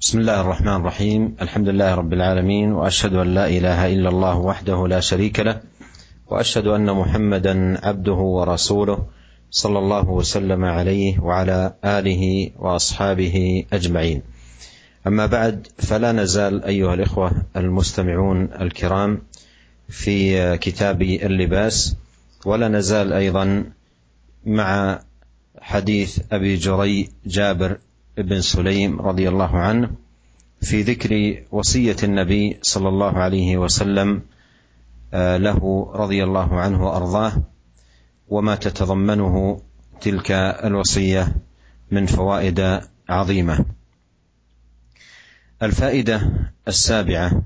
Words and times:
بسم 0.00 0.18
الله 0.18 0.40
الرحمن 0.40 0.74
الرحيم 0.76 1.36
الحمد 1.42 1.68
لله 1.68 1.94
رب 1.94 2.12
العالمين 2.12 2.72
واشهد 2.72 3.14
ان 3.14 3.34
لا 3.34 3.46
اله 3.48 3.86
الا 3.94 4.08
الله 4.08 4.36
وحده 4.38 4.88
لا 4.88 5.00
شريك 5.00 5.40
له 5.40 5.60
واشهد 6.26 6.66
ان 6.66 6.92
محمدا 6.92 7.86
عبده 7.86 8.12
ورسوله 8.12 9.06
صلى 9.50 9.78
الله 9.78 10.08
وسلم 10.10 10.64
عليه 10.64 11.18
وعلى 11.20 11.74
اله 11.84 12.50
واصحابه 12.58 13.64
اجمعين 13.72 14.22
اما 15.06 15.26
بعد 15.26 15.66
فلا 15.78 16.12
نزال 16.12 16.64
ايها 16.64 16.94
الاخوه 16.94 17.32
المستمعون 17.56 18.44
الكرام 18.60 19.22
في 19.88 20.56
كتاب 20.56 21.02
اللباس 21.02 21.96
ولا 22.46 22.68
نزال 22.68 23.12
أيضا 23.12 23.64
مع 24.46 25.00
حديث 25.60 26.20
ابي 26.32 26.56
جري 26.56 27.08
جابر 27.26 27.78
بن 28.18 28.40
سليم 28.40 29.00
رضي 29.00 29.28
الله 29.28 29.58
عنه 29.58 29.90
في 30.60 30.82
ذكر 30.82 31.42
وصية 31.50 31.96
النبي 32.02 32.58
صلى 32.62 32.88
الله 32.88 33.18
عليه 33.18 33.56
وسلم 33.56 34.22
آه، 35.14 35.36
له 35.36 35.90
رضي 35.94 36.24
الله 36.24 36.60
عنه 36.60 36.86
وأرضاه 36.86 37.32
وما 38.28 38.54
تتضمنه 38.54 39.60
تلك 40.00 40.30
الوصية 40.64 41.36
من 41.90 42.06
فوائد 42.06 42.80
عظيمة. 43.08 43.64
الفائدة 45.62 46.30
السابعة 46.68 47.42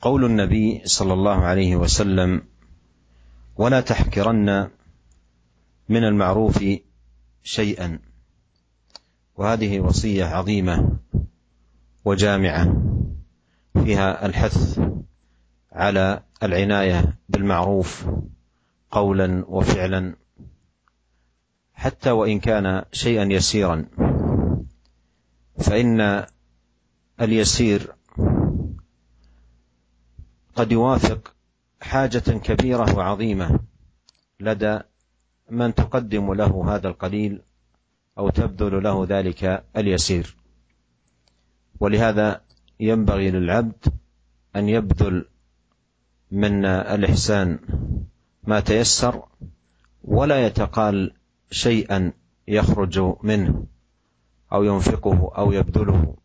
قول 0.00 0.24
النبي 0.24 0.82
صلى 0.84 1.12
الله 1.12 1.36
عليه 1.36 1.76
وسلم 1.76 2.42
ولا 3.56 3.80
تحكرن 3.80 4.68
من 5.88 6.04
المعروف 6.04 6.64
شيئا 7.42 7.98
وهذه 9.38 9.80
وصية 9.80 10.24
عظيمة 10.24 10.98
وجامعة 12.04 12.82
فيها 13.84 14.26
الحث 14.26 14.80
على 15.72 16.22
العناية 16.42 17.18
بالمعروف 17.28 18.06
قولا 18.90 19.44
وفعلا 19.48 20.16
حتى 21.74 22.10
وإن 22.10 22.40
كان 22.40 22.84
شيئا 22.92 23.24
يسيرا. 23.24 23.84
فإن 25.58 26.26
اليسير 27.20 27.94
قد 30.56 30.72
يوافق 30.72 31.34
حاجة 31.80 32.18
كبيرة 32.18 32.96
وعظيمة 32.96 33.60
لدى 34.40 34.78
من 35.50 35.74
تقدم 35.74 36.32
له 36.34 36.74
هذا 36.74 36.88
القليل 36.88 37.42
أو 38.18 38.30
تبذل 38.30 38.82
له 38.82 39.06
ذلك 39.08 39.64
اليسير. 39.76 40.36
ولهذا 41.80 42.40
ينبغي 42.80 43.30
للعبد 43.30 43.84
أن 44.56 44.68
يبذل 44.68 45.28
من 46.30 46.64
الإحسان 46.64 47.58
ما 48.42 48.60
تيسر 48.60 49.22
ولا 50.04 50.46
يتقال 50.46 51.14
شيئا 51.50 52.12
يخرج 52.48 53.16
منه 53.22 53.66
أو 54.52 54.64
ينفقه 54.64 55.32
أو 55.38 55.52
يبذله. 55.52 56.16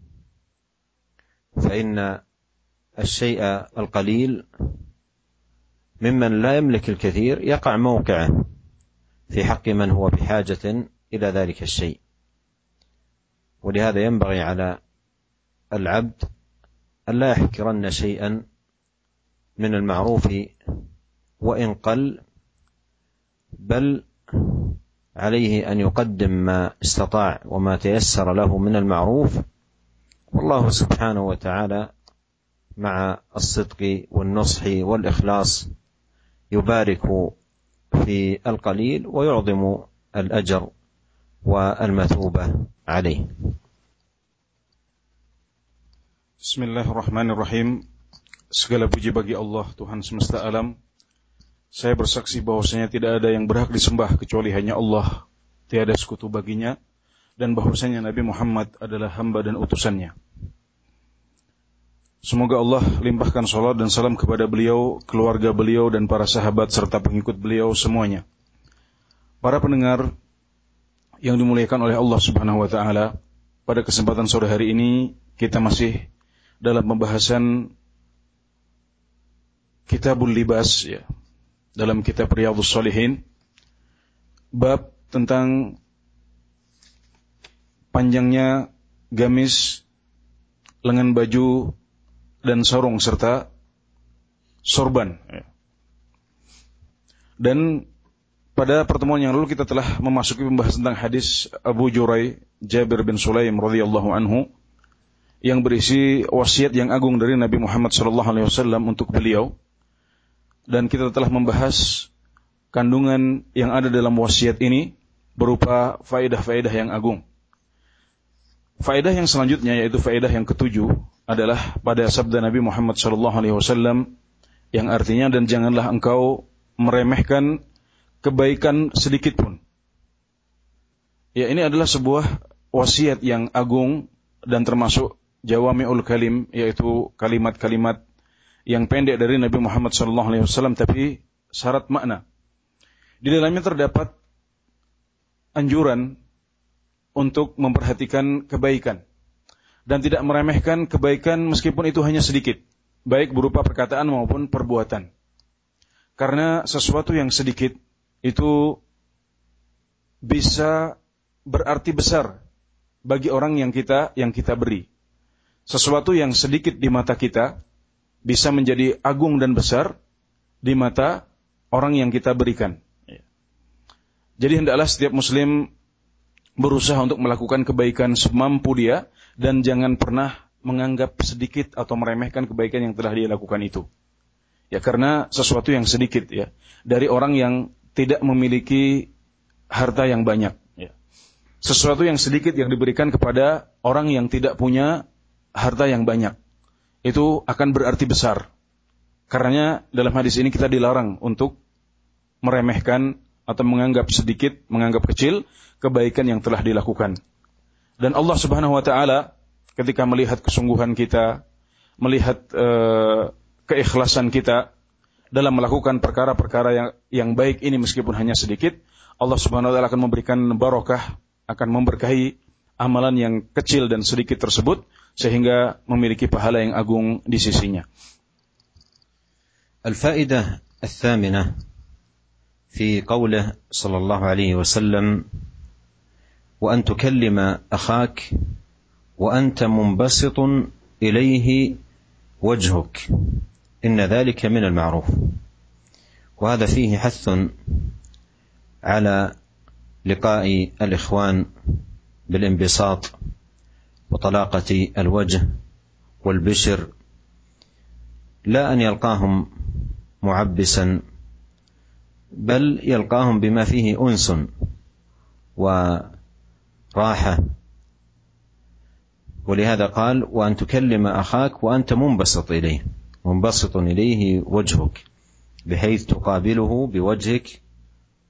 فإن 1.56 2.20
الشيء 3.00 3.44
القليل 3.78 4.46
ممن 6.02 6.42
لا 6.42 6.58
يملك 6.58 6.90
الكثير 6.90 7.42
يقع 7.42 7.78
موقعه 7.78 8.46
في 9.30 9.44
حق 9.44 9.70
من 9.70 9.90
هو 9.90 10.10
بحاجة 10.10 10.86
إلى 11.14 11.28
ذلك 11.28 11.64
الشيء. 11.64 12.00
ولهذا 13.64 14.06
ينبغي 14.06 14.42
على 14.42 14.80
العبد 15.74 16.24
الا 17.10 17.32
يحكرن 17.32 17.90
شيئا 17.90 18.46
من 19.58 19.76
المعروف 19.76 20.30
وإن 21.40 21.74
قل 21.74 22.22
بل 23.60 24.04
عليه 25.16 25.72
أن 25.72 25.80
يقدم 25.80 26.32
ما 26.32 26.74
استطاع 26.84 27.42
وما 27.46 27.76
تيسر 27.76 28.34
له 28.34 28.58
من 28.58 28.76
المعروف. 28.76 29.40
والله 30.34 30.70
سبحانه 30.70 31.28
وتعالى 31.28 31.90
مع 32.78 33.20
الصدق 33.36 34.08
والنصح 34.12 34.64
والإخلاص 34.68 35.70
يبارك 36.52 37.02
في 38.06 38.50
القليل 38.50 39.08
ويعظم 39.08 39.78
الأجر. 40.16 40.70
والمثوبه 41.45 42.45
عليه 42.89 43.21
Bismillahirrahmanirrahim. 46.39 47.83
Segala 48.47 48.87
puji 48.87 49.11
bagi 49.11 49.35
Allah 49.35 49.67
Tuhan 49.75 50.07
semesta 50.07 50.39
alam. 50.39 50.79
Saya 51.69 51.99
bersaksi 51.99 52.39
bahwasanya 52.39 52.87
tidak 52.87 53.19
ada 53.21 53.35
yang 53.35 53.51
berhak 53.51 53.75
disembah 53.75 54.15
kecuali 54.15 54.55
hanya 54.55 54.79
Allah. 54.79 55.27
Tiada 55.67 55.99
sekutu 55.99 56.31
baginya 56.31 56.79
dan 57.35 57.59
bahwasanya 57.59 58.07
Nabi 58.07 58.23
Muhammad 58.23 58.71
adalah 58.79 59.11
hamba 59.19 59.43
dan 59.43 59.59
utusannya. 59.59 60.15
Semoga 62.19 62.59
Allah 62.59 62.83
limpahkan 62.99 63.47
salat 63.47 63.79
dan 63.79 63.91
salam 63.91 64.19
kepada 64.19 64.51
beliau, 64.51 64.99
keluarga 65.07 65.55
beliau 65.55 65.91
dan 65.91 66.11
para 66.11 66.27
sahabat 66.27 66.71
serta 66.71 66.99
pengikut 66.99 67.39
beliau 67.39 67.75
semuanya. 67.79 68.27
Para 69.39 69.63
pendengar 69.63 70.15
yang 71.24 71.40
dimuliakan 71.40 71.88
oleh 71.88 71.96
Allah 71.96 72.20
Subhanahu 72.20 72.68
wa 72.68 72.70
taala, 72.70 73.16
pada 73.64 73.80
kesempatan 73.80 74.28
sore 74.28 74.52
hari 74.52 74.76
ini 74.76 75.16
kita 75.40 75.64
masih 75.64 76.12
dalam 76.60 76.84
pembahasan 76.84 77.72
Kitabul 79.88 80.36
Libas 80.36 80.84
ya. 80.84 81.08
Dalam 81.74 82.06
kitab 82.06 82.30
Riyadhus 82.30 82.70
Shalihin 82.70 83.26
bab 84.54 84.94
tentang 85.10 85.80
panjangnya 87.90 88.70
gamis 89.10 89.82
lengan 90.86 91.18
baju 91.18 91.74
dan 92.46 92.62
sarung 92.62 93.02
serta 93.02 93.50
sorban 94.62 95.18
ya. 95.32 95.44
Dan 97.42 97.90
pada 98.54 98.86
pertemuan 98.86 99.18
yang 99.18 99.34
lalu 99.34 99.58
kita 99.58 99.66
telah 99.66 99.98
memasuki 99.98 100.46
pembahasan 100.46 100.86
tentang 100.86 100.98
hadis 100.98 101.50
Abu 101.66 101.90
Jurai 101.90 102.38
Jabir 102.62 103.02
bin 103.02 103.18
Sulaim 103.18 103.58
radhiyallahu 103.58 104.14
anhu 104.14 104.54
yang 105.44 105.66
berisi 105.66 106.24
wasiat 106.30 106.72
yang 106.72 106.94
agung 106.94 107.18
dari 107.18 107.36
Nabi 107.36 107.60
Muhammad 107.60 107.92
SAW 107.92 108.54
untuk 108.86 109.10
beliau 109.12 109.58
dan 110.70 110.88
kita 110.88 111.12
telah 111.12 111.28
membahas 111.28 112.08
kandungan 112.72 113.44
yang 113.52 113.74
ada 113.74 113.92
dalam 113.92 114.16
wasiat 114.16 114.62
ini 114.64 114.96
berupa 115.34 116.00
faedah-faedah 116.06 116.72
yang 116.72 116.90
agung. 116.94 117.26
Faedah 118.80 119.12
yang 119.12 119.28
selanjutnya 119.28 119.76
yaitu 119.82 119.98
faedah 119.98 120.30
yang 120.30 120.46
ketujuh 120.46 120.94
adalah 121.26 121.58
pada 121.82 122.06
sabda 122.08 122.40
Nabi 122.40 122.64
Muhammad 122.64 122.96
SAW 122.96 124.14
yang 124.74 124.88
artinya 124.90 125.28
dan 125.34 125.46
janganlah 125.50 125.90
engkau 125.90 126.50
meremehkan 126.80 127.66
kebaikan 128.24 128.96
sedikit 128.96 129.36
pun. 129.36 129.60
Ya 131.36 131.52
ini 131.52 131.62
adalah 131.62 131.86
sebuah 131.86 132.24
wasiat 132.72 133.20
yang 133.22 133.52
agung 133.52 134.08
dan 134.48 134.64
termasuk 134.64 135.20
jawami'ul 135.44 136.02
kalim 136.08 136.48
yaitu 136.56 137.12
kalimat-kalimat 137.20 138.02
yang 138.64 138.88
pendek 138.88 139.20
dari 139.20 139.36
Nabi 139.36 139.60
Muhammad 139.60 139.92
SAW 139.92 140.48
tapi 140.80 141.20
syarat 141.52 141.92
makna. 141.92 142.24
Di 143.20 143.28
dalamnya 143.28 143.60
terdapat 143.60 144.16
anjuran 145.52 146.16
untuk 147.12 147.60
memperhatikan 147.60 148.48
kebaikan 148.48 149.04
dan 149.84 150.00
tidak 150.00 150.24
meremehkan 150.24 150.88
kebaikan 150.88 151.52
meskipun 151.52 151.92
itu 151.92 152.00
hanya 152.08 152.24
sedikit, 152.24 152.56
baik 153.04 153.36
berupa 153.36 153.68
perkataan 153.68 154.08
maupun 154.08 154.48
perbuatan. 154.48 155.12
Karena 156.16 156.64
sesuatu 156.64 157.12
yang 157.12 157.34
sedikit 157.34 157.74
itu 158.24 158.80
bisa 160.24 160.96
berarti 161.44 161.92
besar 161.92 162.40
bagi 163.04 163.28
orang 163.28 163.60
yang 163.60 163.76
kita 163.76 164.16
yang 164.16 164.32
kita 164.32 164.56
beri 164.56 164.88
sesuatu 165.64 166.12
yang 166.12 166.36
sedikit 166.36 166.76
di 166.76 166.92
mata 166.92 167.16
kita 167.16 167.60
bisa 168.24 168.52
menjadi 168.52 169.00
agung 169.04 169.40
dan 169.40 169.56
besar 169.56 170.00
di 170.64 170.76
mata 170.76 171.28
orang 171.72 172.00
yang 172.00 172.10
kita 172.12 172.32
berikan. 172.32 172.80
Ya. 173.04 173.20
Jadi 174.40 174.64
hendaklah 174.64 174.88
setiap 174.88 175.12
muslim 175.12 175.76
berusaha 176.56 177.00
untuk 177.04 177.20
melakukan 177.20 177.68
kebaikan 177.68 178.16
semampu 178.16 178.76
dia 178.80 179.12
dan 179.36 179.60
jangan 179.66 180.00
pernah 180.00 180.40
menganggap 180.64 181.20
sedikit 181.20 181.76
atau 181.76 182.00
meremehkan 182.00 182.48
kebaikan 182.48 182.88
yang 182.88 182.94
telah 182.96 183.12
dia 183.12 183.28
lakukan 183.28 183.60
itu. 183.60 183.82
Ya 184.72 184.80
karena 184.80 185.28
sesuatu 185.30 185.76
yang 185.76 185.84
sedikit 185.84 186.32
ya 186.32 186.50
dari 186.88 187.12
orang 187.12 187.36
yang 187.36 187.54
tidak 187.94 188.22
memiliki 188.26 189.14
harta 189.70 190.06
yang 190.06 190.26
banyak. 190.26 190.54
Ya. 190.78 190.92
sesuatu 191.64 192.04
yang 192.06 192.20
sedikit 192.20 192.54
yang 192.54 192.70
diberikan 192.70 193.10
kepada 193.10 193.72
orang 193.86 194.10
yang 194.10 194.28
tidak 194.30 194.58
punya 194.58 195.10
harta 195.54 195.86
yang 195.90 196.04
banyak. 196.04 196.36
Itu 197.06 197.46
akan 197.46 197.74
berarti 197.74 198.10
besar. 198.10 198.50
Karena 199.30 199.82
dalam 199.90 200.14
hadis 200.14 200.38
ini 200.38 200.54
kita 200.54 200.70
dilarang 200.70 201.18
untuk 201.24 201.58
meremehkan 202.44 203.18
atau 203.48 203.64
menganggap 203.66 204.12
sedikit, 204.12 204.54
menganggap 204.68 205.08
kecil 205.10 205.48
kebaikan 205.80 206.28
yang 206.28 206.40
telah 206.44 206.62
dilakukan. 206.62 207.18
Dan 207.98 208.12
Allah 208.18 208.38
Subhanahu 208.38 208.76
wa 208.76 208.84
taala 208.84 209.36
ketika 209.74 210.06
melihat 210.06 210.42
kesungguhan 210.42 210.94
kita, 210.94 211.46
melihat 211.98 212.46
uh, 212.54 213.34
keikhlasan 213.70 214.30
kita 214.34 214.73
dalam 215.33 215.53
melakukan 215.57 216.01
perkara-perkara 216.01 216.71
yang 216.73 216.89
yang 217.13 217.31
baik 217.37 217.61
ini 217.61 217.77
meskipun 217.77 218.17
hanya 218.17 218.33
sedikit, 218.33 218.77
Allah 219.21 219.37
Subhanahu 219.37 219.71
wa 219.71 219.75
taala 219.77 219.89
akan 219.93 220.03
memberikan 220.09 220.39
barokah 220.57 221.19
akan 221.49 221.69
memberkahi 221.69 222.37
amalan 222.79 223.15
yang 223.19 223.35
kecil 223.53 223.89
dan 223.91 224.05
sedikit 224.05 224.39
tersebut 224.39 224.85
sehingga 225.19 225.83
memiliki 225.91 226.31
pahala 226.31 226.63
yang 226.63 226.73
agung 226.77 227.21
di 227.27 227.39
sisinya. 227.41 227.85
الفائدة 229.79 230.61
الثامنة 230.85 231.55
في 232.69 233.01
قوله 233.03 233.57
صلى 233.71 233.97
الله 233.97 234.21
عليه 234.21 234.53
وسلم 234.55 235.25
وأن 236.61 236.85
تكلم 236.85 237.59
أخاك 237.73 238.31
وأنت 239.19 239.65
منبسط 239.65 240.39
إليه 241.03 241.75
وجهك 242.43 243.09
إن 243.86 244.02
ذلك 244.02 244.46
من 244.46 244.64
المعروف. 244.64 245.06
وهذا 246.38 246.66
فيه 246.66 246.98
حث 246.98 247.30
على 248.84 249.36
لقاء 250.06 250.72
الإخوان 250.82 251.46
بالانبساط 252.30 253.12
وطلاقة 254.12 254.88
الوجه 254.98 255.50
والبشر 256.26 256.88
لا 258.46 258.74
أن 258.74 258.82
يلقاهم 258.82 259.48
معبسا 260.24 261.02
بل 262.32 262.80
يلقاهم 262.84 263.40
بما 263.40 263.64
فيه 263.64 264.10
أنس 264.10 264.34
وراحة. 265.58 267.40
ولهذا 269.46 269.86
قال 269.86 270.24
وأن 270.24 270.56
تكلم 270.56 271.08
أخاك 271.08 271.64
وأنت 271.64 271.94
منبسط 271.94 272.52
إليه. 272.52 272.86
منبسط 273.26 273.78
إليه 273.78 274.42
وجهك 274.46 275.04
بحيث 275.66 276.06
تقابله 276.06 276.88
بوجهك 276.88 277.62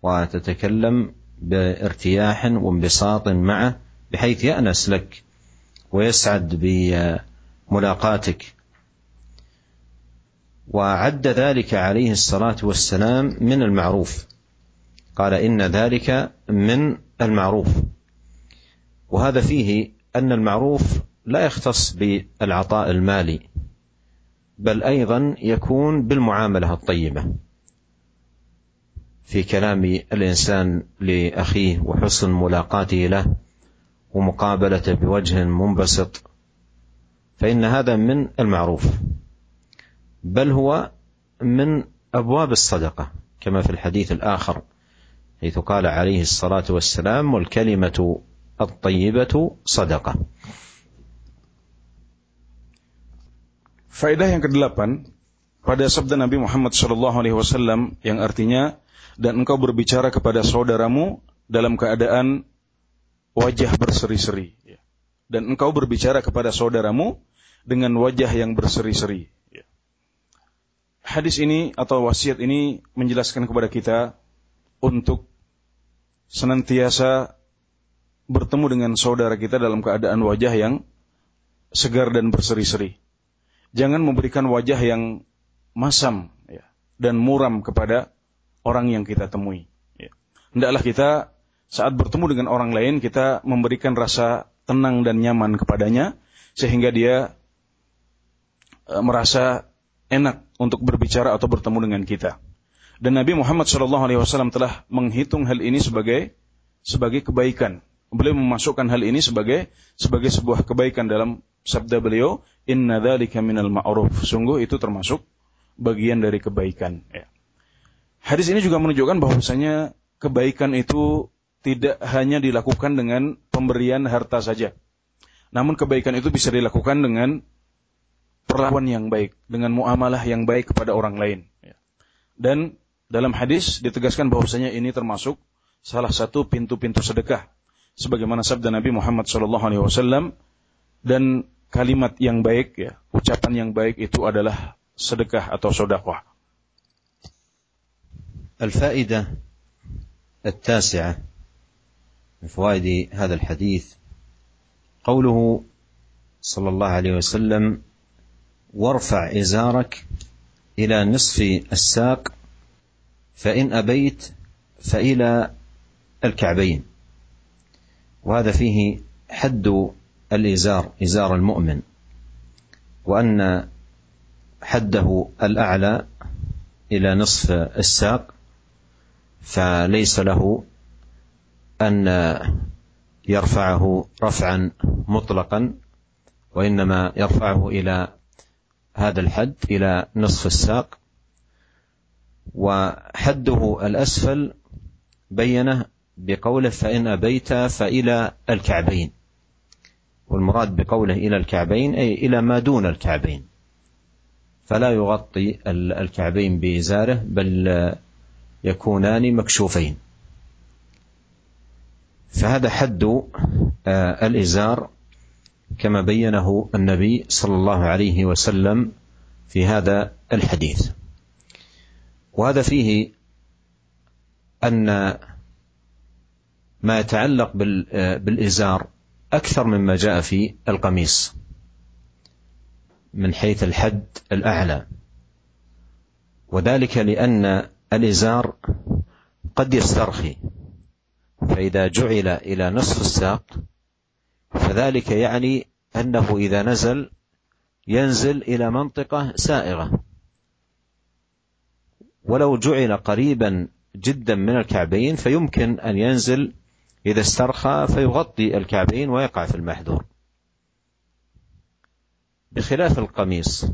وتتكلم 0.04 1.14
بارتياح 1.42 2.46
وانبساط 2.46 3.28
معه 3.28 3.80
بحيث 4.12 4.44
يأنس 4.44 4.90
لك 4.90 5.24
ويسعد 5.92 6.56
بملاقاتك. 7.70 8.54
وعد 10.68 11.28
ذلك 11.28 11.74
عليه 11.74 12.12
الصلاة 12.12 12.56
والسلام 12.64 13.38
من 13.42 13.62
المعروف. 13.62 14.26
قال 15.16 15.34
إن 15.34 15.62
ذلك 15.62 16.32
من 16.50 16.98
المعروف. 17.22 17.68
وهذا 19.10 19.42
فيه 19.42 19.92
أن 20.16 20.32
المعروف 20.32 20.82
لا 21.26 21.46
يختص 21.46 21.94
بالعطاء 21.94 22.92
المالي. 22.92 23.40
بل 24.58 24.84
أيضا 24.84 25.36
يكون 25.42 26.08
بالمعاملة 26.08 26.74
الطيبة. 26.74 27.34
في 29.24 29.44
كلام 29.44 29.86
الإنسان 29.86 30.84
لأخيه 31.00 31.80
وحسن 31.80 32.32
ملاقاته 32.32 33.08
له 33.08 33.36
ومقابلته 34.14 34.94
بوجه 34.94 35.44
منبسط 35.44 36.30
فإن 37.38 37.66
هذا 37.66 37.96
من 37.96 38.28
المعروف. 38.40 38.86
بل 40.24 40.52
هو 40.52 40.92
من 41.42 41.84
أبواب 42.14 42.52
الصدقة 42.52 43.12
كما 43.40 43.62
في 43.62 43.70
الحديث 43.70 44.12
الآخر 44.12 44.62
حيث 45.42 45.60
قال 45.60 45.86
عليه 45.86 46.22
الصلاة 46.22 46.64
والسلام 46.70 47.34
والكلمة 47.34 48.22
الطيبة 48.62 49.56
صدقة. 49.66 50.16
Faedah 53.94 54.26
yang 54.26 54.42
kedelapan 54.42 55.06
pada 55.62 55.86
sabda 55.86 56.18
Nabi 56.18 56.42
Muhammad 56.42 56.74
SAW 56.74 57.94
yang 58.02 58.18
artinya 58.18 58.82
dan 59.22 59.46
engkau 59.46 59.62
berbicara 59.62 60.10
kepada 60.10 60.42
saudaramu 60.42 61.22
dalam 61.46 61.78
keadaan 61.78 62.42
wajah 63.38 63.70
berseri-seri. 63.78 64.58
Ya. 64.66 64.82
Dan 65.30 65.54
engkau 65.54 65.70
berbicara 65.70 66.26
kepada 66.26 66.50
saudaramu 66.50 67.22
dengan 67.70 67.94
wajah 68.02 68.34
yang 68.34 68.58
berseri-seri. 68.58 69.30
Ya. 69.54 69.62
Hadis 71.06 71.38
ini 71.38 71.78
atau 71.78 72.10
wasiat 72.10 72.42
ini 72.42 72.82
menjelaskan 72.98 73.46
kepada 73.46 73.70
kita 73.70 73.98
untuk 74.82 75.30
senantiasa 76.34 77.38
bertemu 78.26 78.66
dengan 78.74 78.92
saudara 78.98 79.38
kita 79.38 79.62
dalam 79.62 79.86
keadaan 79.86 80.18
wajah 80.26 80.54
yang 80.58 80.82
segar 81.70 82.10
dan 82.10 82.34
berseri-seri. 82.34 83.03
Jangan 83.74 84.06
memberikan 84.06 84.46
wajah 84.46 84.78
yang 84.78 85.26
masam 85.74 86.30
ya, 86.46 86.62
dan 87.02 87.18
muram 87.18 87.66
kepada 87.66 88.14
orang 88.62 88.94
yang 88.94 89.04
kita 89.04 89.28
temui. 89.28 89.66
Ya. 89.98 90.14
Hendaklah 90.54 90.82
kita 90.86 91.10
saat 91.74 91.98
bertemu 91.98 92.38
dengan 92.38 92.48
orang 92.54 92.70
lain 92.70 93.02
kita 93.02 93.42
memberikan 93.42 93.98
rasa 93.98 94.46
tenang 94.70 95.02
dan 95.02 95.20
nyaman 95.20 95.58
kepadanya 95.58 96.14
sehingga 96.54 96.94
dia 96.94 97.34
e, 98.86 98.96
merasa 99.02 99.66
enak 100.14 100.46
untuk 100.62 100.86
berbicara 100.86 101.34
atau 101.34 101.50
bertemu 101.50 101.90
dengan 101.90 102.02
kita. 102.06 102.38
Dan 103.02 103.18
Nabi 103.18 103.34
Muhammad 103.34 103.66
SAW 103.66 104.54
telah 104.54 104.86
menghitung 104.88 105.50
hal 105.50 105.60
ini 105.60 105.82
sebagai 105.82 106.38
sebagai 106.86 107.26
kebaikan. 107.26 107.82
Beliau 108.14 108.38
memasukkan 108.38 108.86
hal 108.94 109.02
ini 109.02 109.20
sebagai 109.20 109.74
sebagai 109.98 110.30
sebuah 110.30 110.62
kebaikan 110.62 111.10
dalam 111.10 111.42
sabda 111.66 111.98
beliau, 111.98 112.46
"Inna 112.70 113.00
dzalika 113.04 113.44
minal 113.44 113.70
ma'ruf." 113.70 114.24
Sungguh 114.24 114.64
itu 114.64 114.80
termasuk 114.80 115.24
bagian 115.80 116.22
dari 116.22 116.38
kebaikan. 116.38 117.02
Ya. 117.10 117.26
Hadis 118.24 118.48
ini 118.52 118.64
juga 118.64 118.80
menunjukkan 118.80 119.20
bahwasanya 119.20 119.92
kebaikan 120.22 120.72
itu 120.78 121.28
tidak 121.64 122.00
hanya 122.04 122.40
dilakukan 122.40 122.96
dengan 122.96 123.36
pemberian 123.52 124.08
harta 124.08 124.40
saja. 124.40 124.72
Namun 125.52 125.76
kebaikan 125.76 126.16
itu 126.16 126.32
bisa 126.32 126.52
dilakukan 126.52 127.04
dengan 127.04 127.44
perlakuan 128.48 128.88
yang 128.88 129.08
baik, 129.08 129.36
dengan 129.48 129.72
muamalah 129.72 130.24
yang 130.24 130.44
baik 130.48 130.72
kepada 130.72 130.96
orang 130.96 131.20
lain. 131.20 131.40
Ya. 131.64 131.76
Dan 132.36 132.80
dalam 133.12 133.32
hadis 133.36 133.80
ditegaskan 133.84 134.32
bahwasanya 134.32 134.74
ini 134.74 134.90
termasuk 134.90 135.38
salah 135.84 136.10
satu 136.10 136.48
pintu-pintu 136.48 137.04
sedekah. 137.04 137.48
Sebagaimana 137.94 138.42
sabda 138.42 138.74
Nabi 138.74 138.90
Muhammad 138.90 139.30
SAW 139.30 140.34
dan 141.06 141.46
kalimat 141.74 142.14
yang 142.22 142.46
baik, 142.46 142.78
ya, 142.78 143.02
ucapan 143.10 143.66
yang 143.66 143.70
baik 143.74 143.98
itu 143.98 144.22
adalah 144.30 144.78
sedekah 144.94 145.50
atau 145.50 145.74
sodakoh. 145.74 146.22
الفائدة 148.64 149.28
التاسعة 150.46 151.18
من 152.42 152.48
فوائد 152.48 153.10
هذا 153.12 153.34
الحديث 153.34 153.94
قوله 155.04 155.64
صلى 156.42 156.70
الله 156.70 156.88
عليه 156.88 157.14
وسلم 157.18 157.82
وارفع 158.74 159.32
إزارك 159.32 160.06
إلى 160.80 161.06
نصف 161.06 161.42
الساق 161.72 162.34
فإن 163.36 163.74
أبيت 163.74 164.32
فإلى 164.80 165.52
الكعبين 166.24 166.84
وهذا 168.24 168.52
فيه 168.52 169.00
حد 169.30 169.92
الإزار 170.36 170.92
إزار 171.04 171.36
المؤمن 171.36 171.82
وأن 173.06 173.68
حده 174.62 175.28
الأعلى 175.44 176.06
إلى 176.92 177.16
نصف 177.16 177.52
الساق 177.52 178.34
فليس 179.42 180.20
له 180.20 180.64
أن 181.82 182.08
يرفعه 183.28 184.06
رفعا 184.24 184.72
مطلقا 185.08 185.74
وإنما 186.56 187.14
يرفعه 187.16 187.70
إلى 187.70 188.08
هذا 188.96 189.20
الحد 189.20 189.54
إلى 189.72 190.06
نصف 190.16 190.46
الساق. 190.46 190.98
وحده 192.56 193.80
الأسفل 193.86 194.54
بينه 195.32 195.86
بقوله 196.18 196.70
فإن 196.70 197.08
أبيت 197.08 197.54
فإلى 197.54 198.32
الكعبين. 198.50 199.12
والمراد 200.34 200.76
بقوله 200.76 201.14
إلى 201.14 201.38
الكعبين 201.38 201.96
أي 201.96 202.14
إلى 202.14 202.42
ما 202.42 202.60
دون 202.60 202.86
الكعبين. 202.86 203.46
فلا 204.66 204.92
يغطي 204.92 205.60
الكعبين 205.68 206.60
بإزاره 206.60 207.24
بل 207.26 207.96
يكونان 208.64 209.36
مكشوفين. 209.36 209.98
فهذا 212.30 212.70
حد 212.70 213.04
آه، 213.88 214.28
الإزار 214.28 214.90
كما 215.78 216.02
بينه 216.02 216.70
النبي 216.76 217.26
صلى 217.28 217.56
الله 217.56 217.80
عليه 217.84 218.26
وسلم 218.26 218.92
في 219.48 219.66
هذا 219.66 220.12
الحديث. 220.34 220.90
وهذا 222.34 222.62
فيه 222.62 223.12
أن 224.64 224.86
ما 226.84 227.00
يتعلق 227.00 227.52
آه، 227.92 228.18
بالإزار 228.18 228.88
أكثر 229.34 229.68
مما 229.68 229.96
جاء 229.96 230.22
في 230.22 230.56
القميص 230.68 231.36
من 233.14 233.34
حيث 233.34 233.64
الحد 233.64 234.06
الأعلى. 234.32 234.88
وذلك 236.48 236.98
لأن 236.98 237.70
الإزار 237.94 238.56
قد 239.56 239.74
يسترخي. 239.74 240.36
فإذا 241.50 241.88
جعل 241.88 242.28
إلى 242.28 242.70
نصف 242.70 243.02
الساق 243.02 243.60
فذلك 244.52 245.12
يعني 245.12 245.68
أنه 245.96 246.38
إذا 246.38 246.64
نزل 246.64 247.10
ينزل 247.88 248.42
إلى 248.42 248.72
منطقة 248.72 249.34
سائغة. 249.36 250.04
ولو 252.24 252.58
جعل 252.58 252.98
قريبا 252.98 253.68
جدا 253.96 254.36
من 254.36 254.58
الكعبين 254.58 255.16
فيمكن 255.16 255.80
أن 255.80 255.98
ينزل 255.98 256.54
إذا 257.06 257.22
استرخى 257.22 257.88
فيغطي 257.94 258.58
الكعبين 258.58 259.10
ويقع 259.10 259.46
في 259.46 259.56
المحذور. 259.56 260.06
بخلاف 262.52 263.00
القميص 263.00 263.66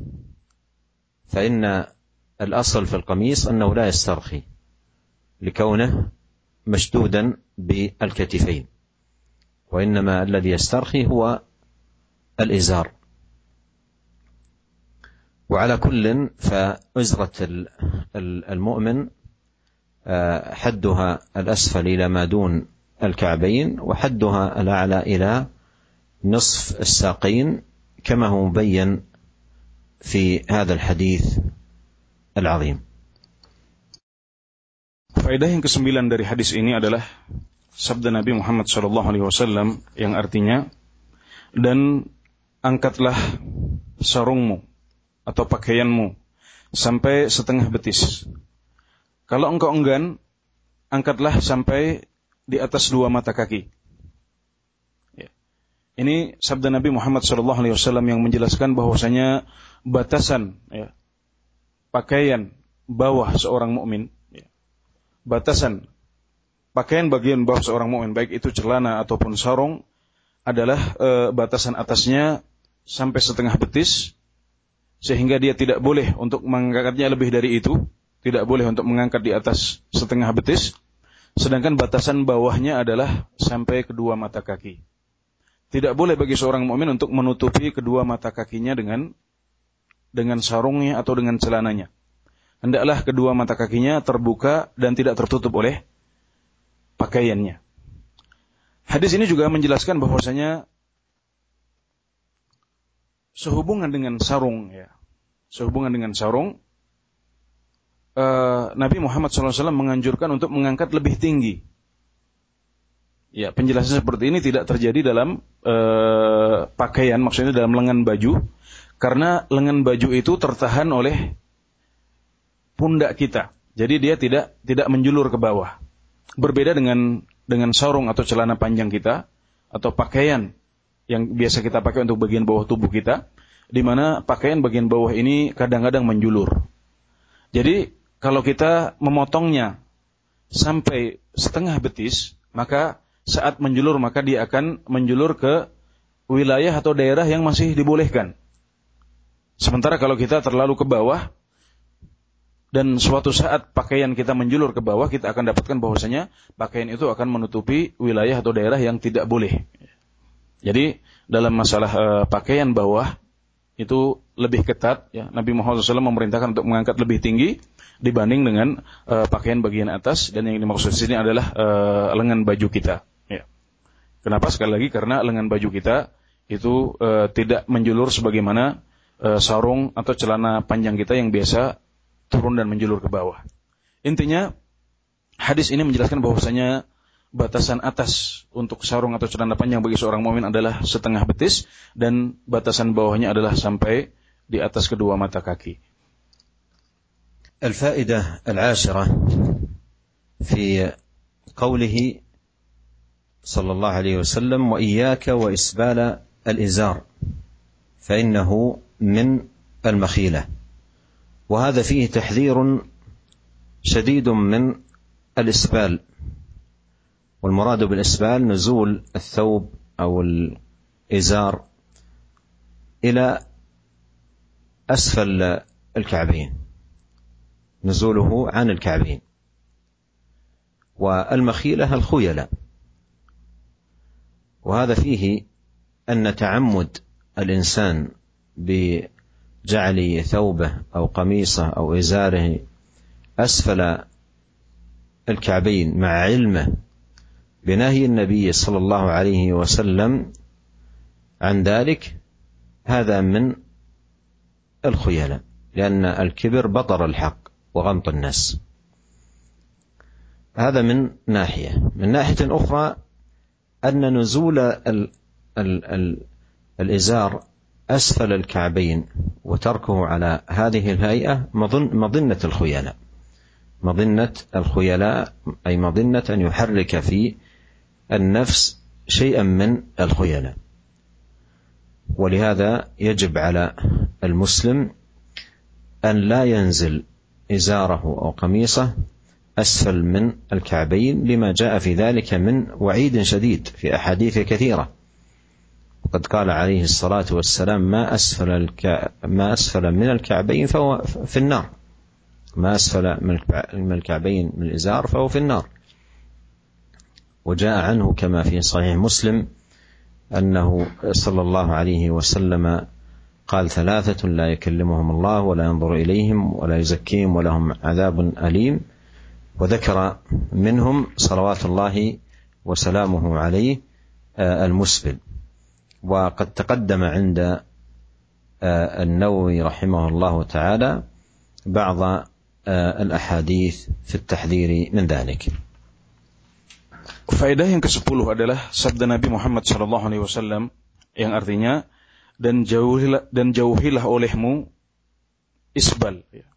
فإن 1.28 1.86
الأصل 2.42 2.86
في 2.86 2.96
القميص 2.96 3.48
أنه 3.48 3.76
لا 3.76 3.88
يسترخي 3.88 4.44
لكونه 5.42 6.12
مشدودا 6.68 7.38
بالكتفين 7.58 8.66
وإنما 9.72 10.24
الذي 10.24 10.50
يسترخي 10.50 11.06
هو 11.06 11.42
الإزار. 12.40 12.92
وعلى 15.50 15.78
كل 15.78 16.30
فأزرة 16.38 17.66
المؤمن 18.16 19.10
آه، 20.08 20.54
حدها 20.54 21.20
الأسفل 21.38 21.88
إلى 21.88 22.08
ما 22.08 22.26
دون 22.26 22.68
الكعبين 23.03 23.81
وحدها 23.81 24.61
الأعلى 24.61 24.99
إلى 25.01 25.47
نصف 26.25 26.81
الساقين 26.81 27.63
كما 28.05 28.27
هو 28.27 28.49
مبين 28.49 29.03
في 30.01 30.45
هذا 30.51 30.75
الحديث 30.75 31.39
العظيم 32.37 32.79
Faedah 35.15 35.47
yang 35.47 35.65
kesembilan 35.65 36.11
dari 36.13 36.27
hadis 36.27 36.53
ini 36.53 36.77
adalah 36.77 37.01
sabda 37.73 38.13
Nabi 38.13 38.37
Muhammad 38.37 38.69
SAW 38.69 39.81
yang 39.97 40.13
artinya 40.13 40.69
dan 41.55 42.11
angkatlah 42.61 43.17
sarungmu 44.05 44.61
atau 45.25 45.49
pakaianmu 45.49 46.19
sampai 46.77 47.31
setengah 47.31 47.71
betis. 47.71 48.27
Kalau 49.25 49.49
engkau 49.49 49.73
enggan, 49.73 50.21
angkatlah 50.93 51.41
sampai 51.41 52.05
di 52.50 52.58
atas 52.58 52.90
dua 52.90 53.14
mata 53.14 53.30
kaki. 53.30 53.70
Ya. 55.14 55.30
Ini 55.94 56.42
sabda 56.42 56.74
Nabi 56.74 56.90
Muhammad 56.90 57.22
SAW 57.22 57.78
yang 58.02 58.26
menjelaskan 58.26 58.74
bahwasanya 58.74 59.46
batasan 59.86 60.58
ya, 60.74 60.90
pakaian 61.94 62.50
bawah 62.90 63.30
seorang 63.38 63.78
mukmin 63.78 64.10
batasan 65.30 65.86
pakaian 66.74 67.14
bagian 67.14 67.46
bawah 67.46 67.62
seorang 67.62 67.94
mukmin 67.94 68.18
baik 68.18 68.34
itu 68.34 68.50
celana 68.50 68.98
ataupun 69.04 69.38
sarung 69.38 69.86
adalah 70.42 70.80
e, 70.98 71.10
batasan 71.30 71.78
atasnya 71.78 72.42
sampai 72.82 73.22
setengah 73.22 73.54
betis 73.62 74.18
sehingga 75.00 75.38
dia 75.38 75.54
tidak 75.54 75.80
boleh 75.80 76.12
untuk 76.20 76.44
mengangkatnya 76.44 77.08
lebih 77.08 77.32
dari 77.32 77.56
itu, 77.56 77.88
tidak 78.20 78.44
boleh 78.44 78.68
untuk 78.68 78.84
mengangkat 78.84 79.24
di 79.24 79.32
atas 79.32 79.80
setengah 79.96 80.28
betis, 80.36 80.76
sedangkan 81.38 81.78
batasan 81.78 82.24
bawahnya 82.24 82.82
adalah 82.82 83.28
sampai 83.38 83.86
kedua 83.86 84.16
mata 84.16 84.42
kaki. 84.42 84.82
Tidak 85.70 85.94
boleh 85.94 86.18
bagi 86.18 86.34
seorang 86.34 86.66
mukmin 86.66 86.98
untuk 86.98 87.14
menutupi 87.14 87.70
kedua 87.70 88.02
mata 88.02 88.34
kakinya 88.34 88.74
dengan 88.74 89.14
dengan 90.10 90.42
sarungnya 90.42 90.98
atau 90.98 91.14
dengan 91.14 91.38
celananya 91.38 91.94
hendaklah 92.64 93.04
kedua 93.04 93.32
mata 93.36 93.56
kakinya 93.56 94.04
terbuka 94.04 94.72
dan 94.76 94.96
tidak 94.96 95.16
tertutup 95.20 95.52
oleh 95.56 95.84
pakaiannya. 97.00 97.60
Hadis 98.90 99.12
ini 99.16 99.30
juga 99.30 99.48
menjelaskan 99.48 100.02
bahwasanya 100.02 100.66
sehubungan 103.38 103.94
dengan 103.94 104.20
sarung 104.20 104.74
ya, 104.74 104.92
sehubungan 105.48 105.94
dengan 105.94 106.12
sarung 106.12 106.60
uh, 108.20 108.76
Nabi 108.76 108.98
Muhammad 109.00 109.32
SAW 109.32 109.72
menganjurkan 109.72 110.28
untuk 110.36 110.52
mengangkat 110.52 110.92
lebih 110.92 111.16
tinggi. 111.16 111.64
Ya, 113.30 113.54
penjelasan 113.54 114.02
seperti 114.02 114.34
ini 114.34 114.42
tidak 114.42 114.66
terjadi 114.66 115.14
dalam 115.14 115.46
uh, 115.64 116.66
pakaian, 116.74 117.22
maksudnya 117.22 117.54
dalam 117.54 117.78
lengan 117.78 118.02
baju, 118.02 118.50
karena 118.98 119.46
lengan 119.54 119.86
baju 119.86 120.10
itu 120.12 120.34
tertahan 120.36 120.90
oleh 120.90 121.38
pundak 122.74 123.16
kita. 123.16 123.54
Jadi 123.78 123.96
dia 124.02 124.18
tidak 124.18 124.58
tidak 124.66 124.90
menjulur 124.90 125.30
ke 125.30 125.38
bawah. 125.38 125.78
Berbeda 126.36 126.74
dengan 126.74 127.22
dengan 127.46 127.70
sarung 127.72 128.10
atau 128.10 128.26
celana 128.26 128.58
panjang 128.58 128.90
kita 128.90 129.30
atau 129.70 129.94
pakaian 129.94 130.58
yang 131.06 131.30
biasa 131.38 131.62
kita 131.62 131.86
pakai 131.86 132.10
untuk 132.10 132.18
bagian 132.22 132.50
bawah 132.50 132.66
tubuh 132.66 132.90
kita, 132.90 133.30
di 133.70 133.86
mana 133.86 134.26
pakaian 134.26 134.66
bagian 134.66 134.90
bawah 134.90 135.14
ini 135.14 135.54
kadang-kadang 135.54 136.02
menjulur. 136.02 136.66
Jadi 137.54 137.99
kalau 138.20 138.44
kita 138.44 139.00
memotongnya 139.00 139.80
sampai 140.52 141.24
setengah 141.36 141.80
betis, 141.80 142.36
maka 142.52 143.00
saat 143.24 143.64
menjulur 143.64 143.96
maka 144.02 144.20
dia 144.20 144.44
akan 144.44 144.84
menjulur 144.88 145.40
ke 145.40 145.72
wilayah 146.28 146.76
atau 146.76 146.92
daerah 146.92 147.24
yang 147.26 147.42
masih 147.42 147.74
dibolehkan. 147.74 148.36
Sementara 149.60 150.00
kalau 150.00 150.16
kita 150.16 150.40
terlalu 150.40 150.76
ke 150.80 150.86
bawah, 150.88 151.32
dan 152.70 153.02
suatu 153.02 153.34
saat 153.34 153.74
pakaian 153.74 154.14
kita 154.14 154.38
menjulur 154.38 154.78
ke 154.78 154.82
bawah, 154.82 155.10
kita 155.10 155.34
akan 155.34 155.50
dapatkan 155.50 155.82
bahwasanya 155.82 156.30
pakaian 156.54 156.86
itu 156.86 157.10
akan 157.10 157.28
menutupi 157.28 157.98
wilayah 157.98 158.46
atau 158.46 158.54
daerah 158.54 158.78
yang 158.78 159.02
tidak 159.02 159.26
boleh. 159.26 159.66
Jadi 160.62 161.02
dalam 161.26 161.56
masalah 161.58 161.92
uh, 161.92 162.24
pakaian 162.30 162.70
bawah 162.78 163.18
itu 163.80 164.20
lebih 164.36 164.68
ketat 164.68 165.08
ya 165.16 165.32
Nabi 165.32 165.56
Muhammad 165.56 165.82
SAW 165.82 166.04
memerintahkan 166.04 166.52
untuk 166.52 166.68
mengangkat 166.68 167.00
lebih 167.00 167.24
tinggi 167.24 167.64
dibanding 168.00 168.48
dengan 168.48 168.68
uh, 169.08 169.28
pakaian 169.28 169.60
bagian 169.60 169.92
atas 169.92 170.32
dan 170.32 170.48
yang 170.48 170.64
dimaksud 170.64 170.96
di 170.96 171.00
sini 171.00 171.16
adalah 171.20 171.52
uh, 171.52 172.08
lengan 172.16 172.48
baju 172.48 172.68
kita 172.72 173.04
ya. 173.28 173.44
Kenapa 174.24 174.48
sekali 174.50 174.80
lagi 174.80 174.88
karena 174.88 175.20
lengan 175.20 175.52
baju 175.52 175.68
kita 175.68 176.16
itu 176.50 176.96
uh, 176.98 177.28
tidak 177.30 177.68
menjulur 177.68 178.10
sebagaimana 178.10 178.82
uh, 179.22 179.38
sarung 179.38 179.92
atau 179.94 180.16
celana 180.16 180.64
panjang 180.64 180.96
kita 180.96 181.20
yang 181.20 181.30
biasa 181.30 181.78
turun 182.32 182.56
dan 182.56 182.72
menjulur 182.72 183.04
ke 183.04 183.12
bawah. 183.12 183.44
Intinya 184.02 184.56
hadis 185.36 185.70
ini 185.76 185.84
menjelaskan 185.84 186.24
bahwasanya 186.24 186.88
batasan 187.30 187.84
atas 187.86 188.44
untuk 188.50 188.82
sarung 188.82 189.14
atau 189.14 189.30
celana 189.30 189.54
panjang 189.54 189.86
bagi 189.86 190.00
seorang 190.00 190.26
mukmin 190.26 190.50
adalah 190.50 190.82
setengah 190.82 191.22
betis 191.30 191.70
dan 191.94 192.40
batasan 192.50 192.98
bawahnya 192.98 193.36
adalah 193.36 193.54
sampai 193.54 194.10
di 194.50 194.58
atas 194.58 194.90
kedua 194.90 195.14
mata 195.14 195.44
kaki. 195.46 195.89
الفائدة 197.64 198.42
العاشرة 198.48 199.28
في 200.42 200.94
قوله 201.56 202.16
صلى 203.44 203.72
الله 203.72 203.90
عليه 203.90 204.18
وسلم 204.18 204.72
وإياك 204.72 205.28
وإسبال 205.28 206.20
الإزار 206.48 207.02
فإنه 208.00 208.80
من 209.00 209.48
المخيلة. 209.86 210.48
وهذا 211.50 211.82
فيه 211.82 212.08
تحذير 212.08 212.82
شديد 213.82 214.30
من 214.30 214.76
الإسبال 215.38 216.00
والمراد 217.42 217.84
بالإسبال 217.84 218.48
نزول 218.48 219.04
الثوب 219.16 219.74
أو 220.00 220.22
الإزار 220.22 221.64
إلى 223.04 223.40
أسفل 224.90 225.62
الكعبين. 225.98 226.69
نزوله 227.84 228.52
عن 228.52 228.70
الكعبين. 228.70 229.22
والمخيلة 230.98 231.94
الخيلاء. 231.94 232.50
وهذا 234.64 234.94
فيه 234.94 235.42
أن 236.10 236.36
تعمد 236.36 236.98
الإنسان 237.38 238.12
جعل 239.66 240.24
ثوبه 240.24 240.82
أو 240.96 241.06
قميصه 241.06 241.68
أو 241.68 241.94
إزاره 241.94 242.60
أسفل 243.40 244.04
الكعبين 245.30 246.00
مع 246.00 246.08
علمه 246.08 246.74
بنهي 247.64 248.06
النبي 248.06 248.52
صلى 248.52 248.78
الله 248.78 249.02
عليه 249.12 249.54
وسلم 249.54 250.34
عن 251.42 251.64
ذلك. 251.64 252.18
هذا 252.86 253.22
من 253.22 253.56
الخيلاء 254.86 255.42
لأن 255.76 256.06
الكبر 256.06 256.68
بطر 256.68 257.06
الحق. 257.06 257.49
وغمط 257.74 258.10
الناس. 258.10 258.60
هذا 260.56 260.82
من 260.82 261.10
ناحية. 261.28 261.92
من 261.96 262.12
ناحية 262.12 262.56
أخرى 262.56 262.96
أن 263.86 264.18
نزول 264.18 264.60
ال 264.60 265.12
ال 265.58 265.86
ال 265.86 266.18
الإزار 266.80 267.44
أسفل 267.90 268.34
الكعبين 268.34 269.06
وتركه 269.44 270.06
على 270.06 270.42
هذه 270.50 270.92
الهيئة 270.92 271.48
مظن 271.54 271.98
مظنة 271.98 272.40
الخيلاء. 272.44 272.96
مظنة 273.84 274.34
الخيلاء 274.56 275.34
أي 275.68 275.78
مظنة 275.78 276.24
أن 276.30 276.42
يحرك 276.42 277.00
في 277.00 277.36
النفس 278.12 278.80
شيئا 279.08 279.44
من 279.44 279.84
الخيلاء. 280.00 280.56
ولهذا 282.16 282.88
يجب 283.00 283.38
على 283.38 283.76
المسلم 284.24 284.92
أن 286.06 286.16
لا 286.16 286.44
ينزل 286.44 287.04
إزاره 287.52 288.04
أو 288.04 288.30
قميصه 288.30 288.94
أسفل 289.58 290.04
من 290.04 290.34
الكعبين 290.54 291.24
لما 291.28 291.52
جاء 291.52 291.80
في 291.80 291.94
ذلك 291.94 292.34
من 292.34 292.68
وعيد 292.72 293.22
شديد 293.22 293.68
في 293.68 293.96
أحاديث 293.96 294.40
كثيرة. 294.40 294.90
وقد 296.06 296.26
قال 296.26 296.50
عليه 296.50 296.84
الصلاة 296.84 297.26
والسلام 297.32 297.92
ما 297.92 298.16
أسفل 298.16 298.50
الك... 298.50 299.12
ما 299.24 299.54
أسفل 299.54 299.92
من 299.92 300.10
الكعبين 300.10 300.68
فهو 300.68 301.02
في 301.26 301.38
النار. 301.38 301.70
ما 302.56 302.76
أسفل 302.76 303.18
من 303.74 303.92
الكعبين 303.92 304.52
من 304.58 304.68
الإزار 304.68 305.08
فهو 305.08 305.28
في 305.28 305.38
النار. 305.38 305.66
وجاء 307.46 307.80
عنه 307.86 308.14
كما 308.14 308.44
في 308.44 308.62
صحيح 308.62 308.96
مسلم 308.96 309.48
أنه 310.36 310.88
صلى 311.12 311.42
الله 311.42 311.72
عليه 311.72 312.12
وسلم 312.12 312.86
قال 313.50 313.66
ثلاثة 313.66 314.30
لا 314.30 314.54
يكلمهم 314.54 315.10
الله 315.10 315.42
ولا 315.42 315.66
ينظر 315.66 315.92
إليهم 316.06 316.54
ولا 316.54 316.78
يزكيهم 316.78 317.34
ولهم 317.36 317.74
عذاب 317.82 318.38
أليم. 318.38 318.80
وذكر 319.60 320.18
منهم 320.54 321.18
صلوات 321.18 321.66
الله 321.66 321.96
وسلامه 322.66 323.24
عليه 323.40 323.82
المسبل. 324.40 325.18
وقد 326.06 326.48
تقدم 326.54 327.02
عند 327.04 327.40
النووي 329.04 329.62
رحمه 329.62 330.08
الله 330.08 330.44
تعالى 330.44 331.04
بعض 331.66 332.00
الأحاديث 333.04 333.76
في 334.06 334.16
التحذير 334.16 334.94
من 334.94 335.08
ذلك. 335.10 335.50
Faedah 337.30 337.66
yang 337.66 337.82
ke-10 337.82 338.10
adalah 338.30 338.60
sabda 338.70 339.10
Nabi 339.10 339.30
Muhammad 339.34 339.66
sallallahu 339.66 340.06
alaihi 340.06 340.22
wasallam 340.22 340.70
yang 341.18 341.34
artinya 341.34 341.90
dan 342.40 342.64
jauhilah 342.64 343.28
dan 343.36 343.52
jauhilah 343.52 344.08
olehmu 344.08 344.72
isbal 345.76 346.24
ya. 346.32 346.48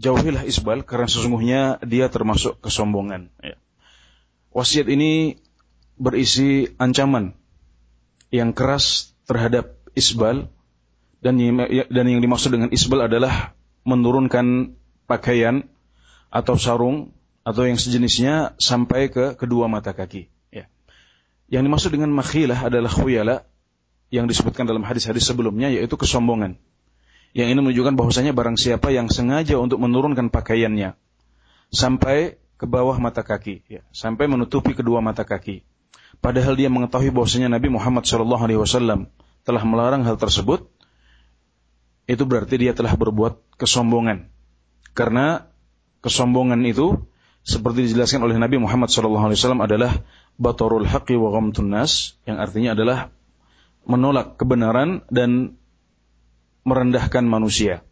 Jauhilah 0.00 0.46
isbal 0.48 0.86
karena 0.86 1.10
sesungguhnya 1.10 1.60
dia 1.84 2.08
termasuk 2.08 2.62
kesombongan 2.62 3.28
ya. 3.42 3.58
Wasiat 4.54 4.88
ini 4.88 5.36
berisi 5.98 6.70
ancaman 6.78 7.34
yang 8.32 8.56
keras 8.56 9.12
terhadap 9.28 9.76
isbal 9.92 10.48
dan 11.20 11.34
dan 11.92 12.04
yang 12.08 12.22
dimaksud 12.22 12.54
dengan 12.54 12.72
isbal 12.72 13.04
adalah 13.04 13.52
menurunkan 13.84 14.78
pakaian 15.10 15.66
atau 16.32 16.56
sarung 16.56 17.12
atau 17.42 17.66
yang 17.66 17.76
sejenisnya 17.76 18.54
sampai 18.56 19.10
ke 19.10 19.34
kedua 19.34 19.66
mata 19.66 19.92
kaki. 19.92 20.30
Ya. 20.54 20.70
Yang 21.50 21.62
dimaksud 21.68 21.90
dengan 21.92 22.14
makhilah 22.14 22.70
adalah 22.70 22.88
khuyala 22.88 23.44
yang 24.12 24.28
disebutkan 24.28 24.68
dalam 24.68 24.84
hadis-hadis 24.84 25.24
sebelumnya 25.24 25.72
yaitu 25.72 25.96
kesombongan. 25.96 26.60
Yang 27.32 27.48
ini 27.56 27.60
menunjukkan 27.64 27.96
bahwasanya 27.96 28.36
barang 28.36 28.60
siapa 28.60 28.92
yang 28.92 29.08
sengaja 29.08 29.56
untuk 29.56 29.80
menurunkan 29.80 30.28
pakaiannya 30.28 30.92
sampai 31.72 32.36
ke 32.60 32.68
bawah 32.68 32.94
mata 33.00 33.24
kaki, 33.24 33.64
ya, 33.66 33.80
sampai 33.90 34.28
menutupi 34.28 34.76
kedua 34.76 35.00
mata 35.00 35.24
kaki. 35.24 35.64
Padahal 36.20 36.54
dia 36.54 36.68
mengetahui 36.68 37.08
bahwasanya 37.08 37.48
Nabi 37.48 37.72
Muhammad 37.72 38.04
SAW 38.04 39.08
telah 39.42 39.62
melarang 39.64 40.04
hal 40.04 40.20
tersebut, 40.20 40.68
itu 42.04 42.22
berarti 42.28 42.60
dia 42.60 42.76
telah 42.76 42.92
berbuat 42.94 43.56
kesombongan. 43.56 44.28
Karena 44.92 45.48
kesombongan 46.04 46.60
itu 46.68 47.00
seperti 47.42 47.90
dijelaskan 47.90 48.22
oleh 48.22 48.36
Nabi 48.38 48.60
Muhammad 48.60 48.92
SAW 48.92 49.58
adalah 49.58 50.04
batorul 50.36 50.86
haqqi 50.86 51.16
wa 51.18 51.32
ghamtun 51.32 51.72
nas 51.72 52.14
yang 52.28 52.38
artinya 52.38 52.76
adalah 52.76 53.10
menolak 53.84 54.38
kebenaran 54.38 55.02
dan 55.10 55.58
merendahkan 56.62 57.26
manusia. 57.26 57.82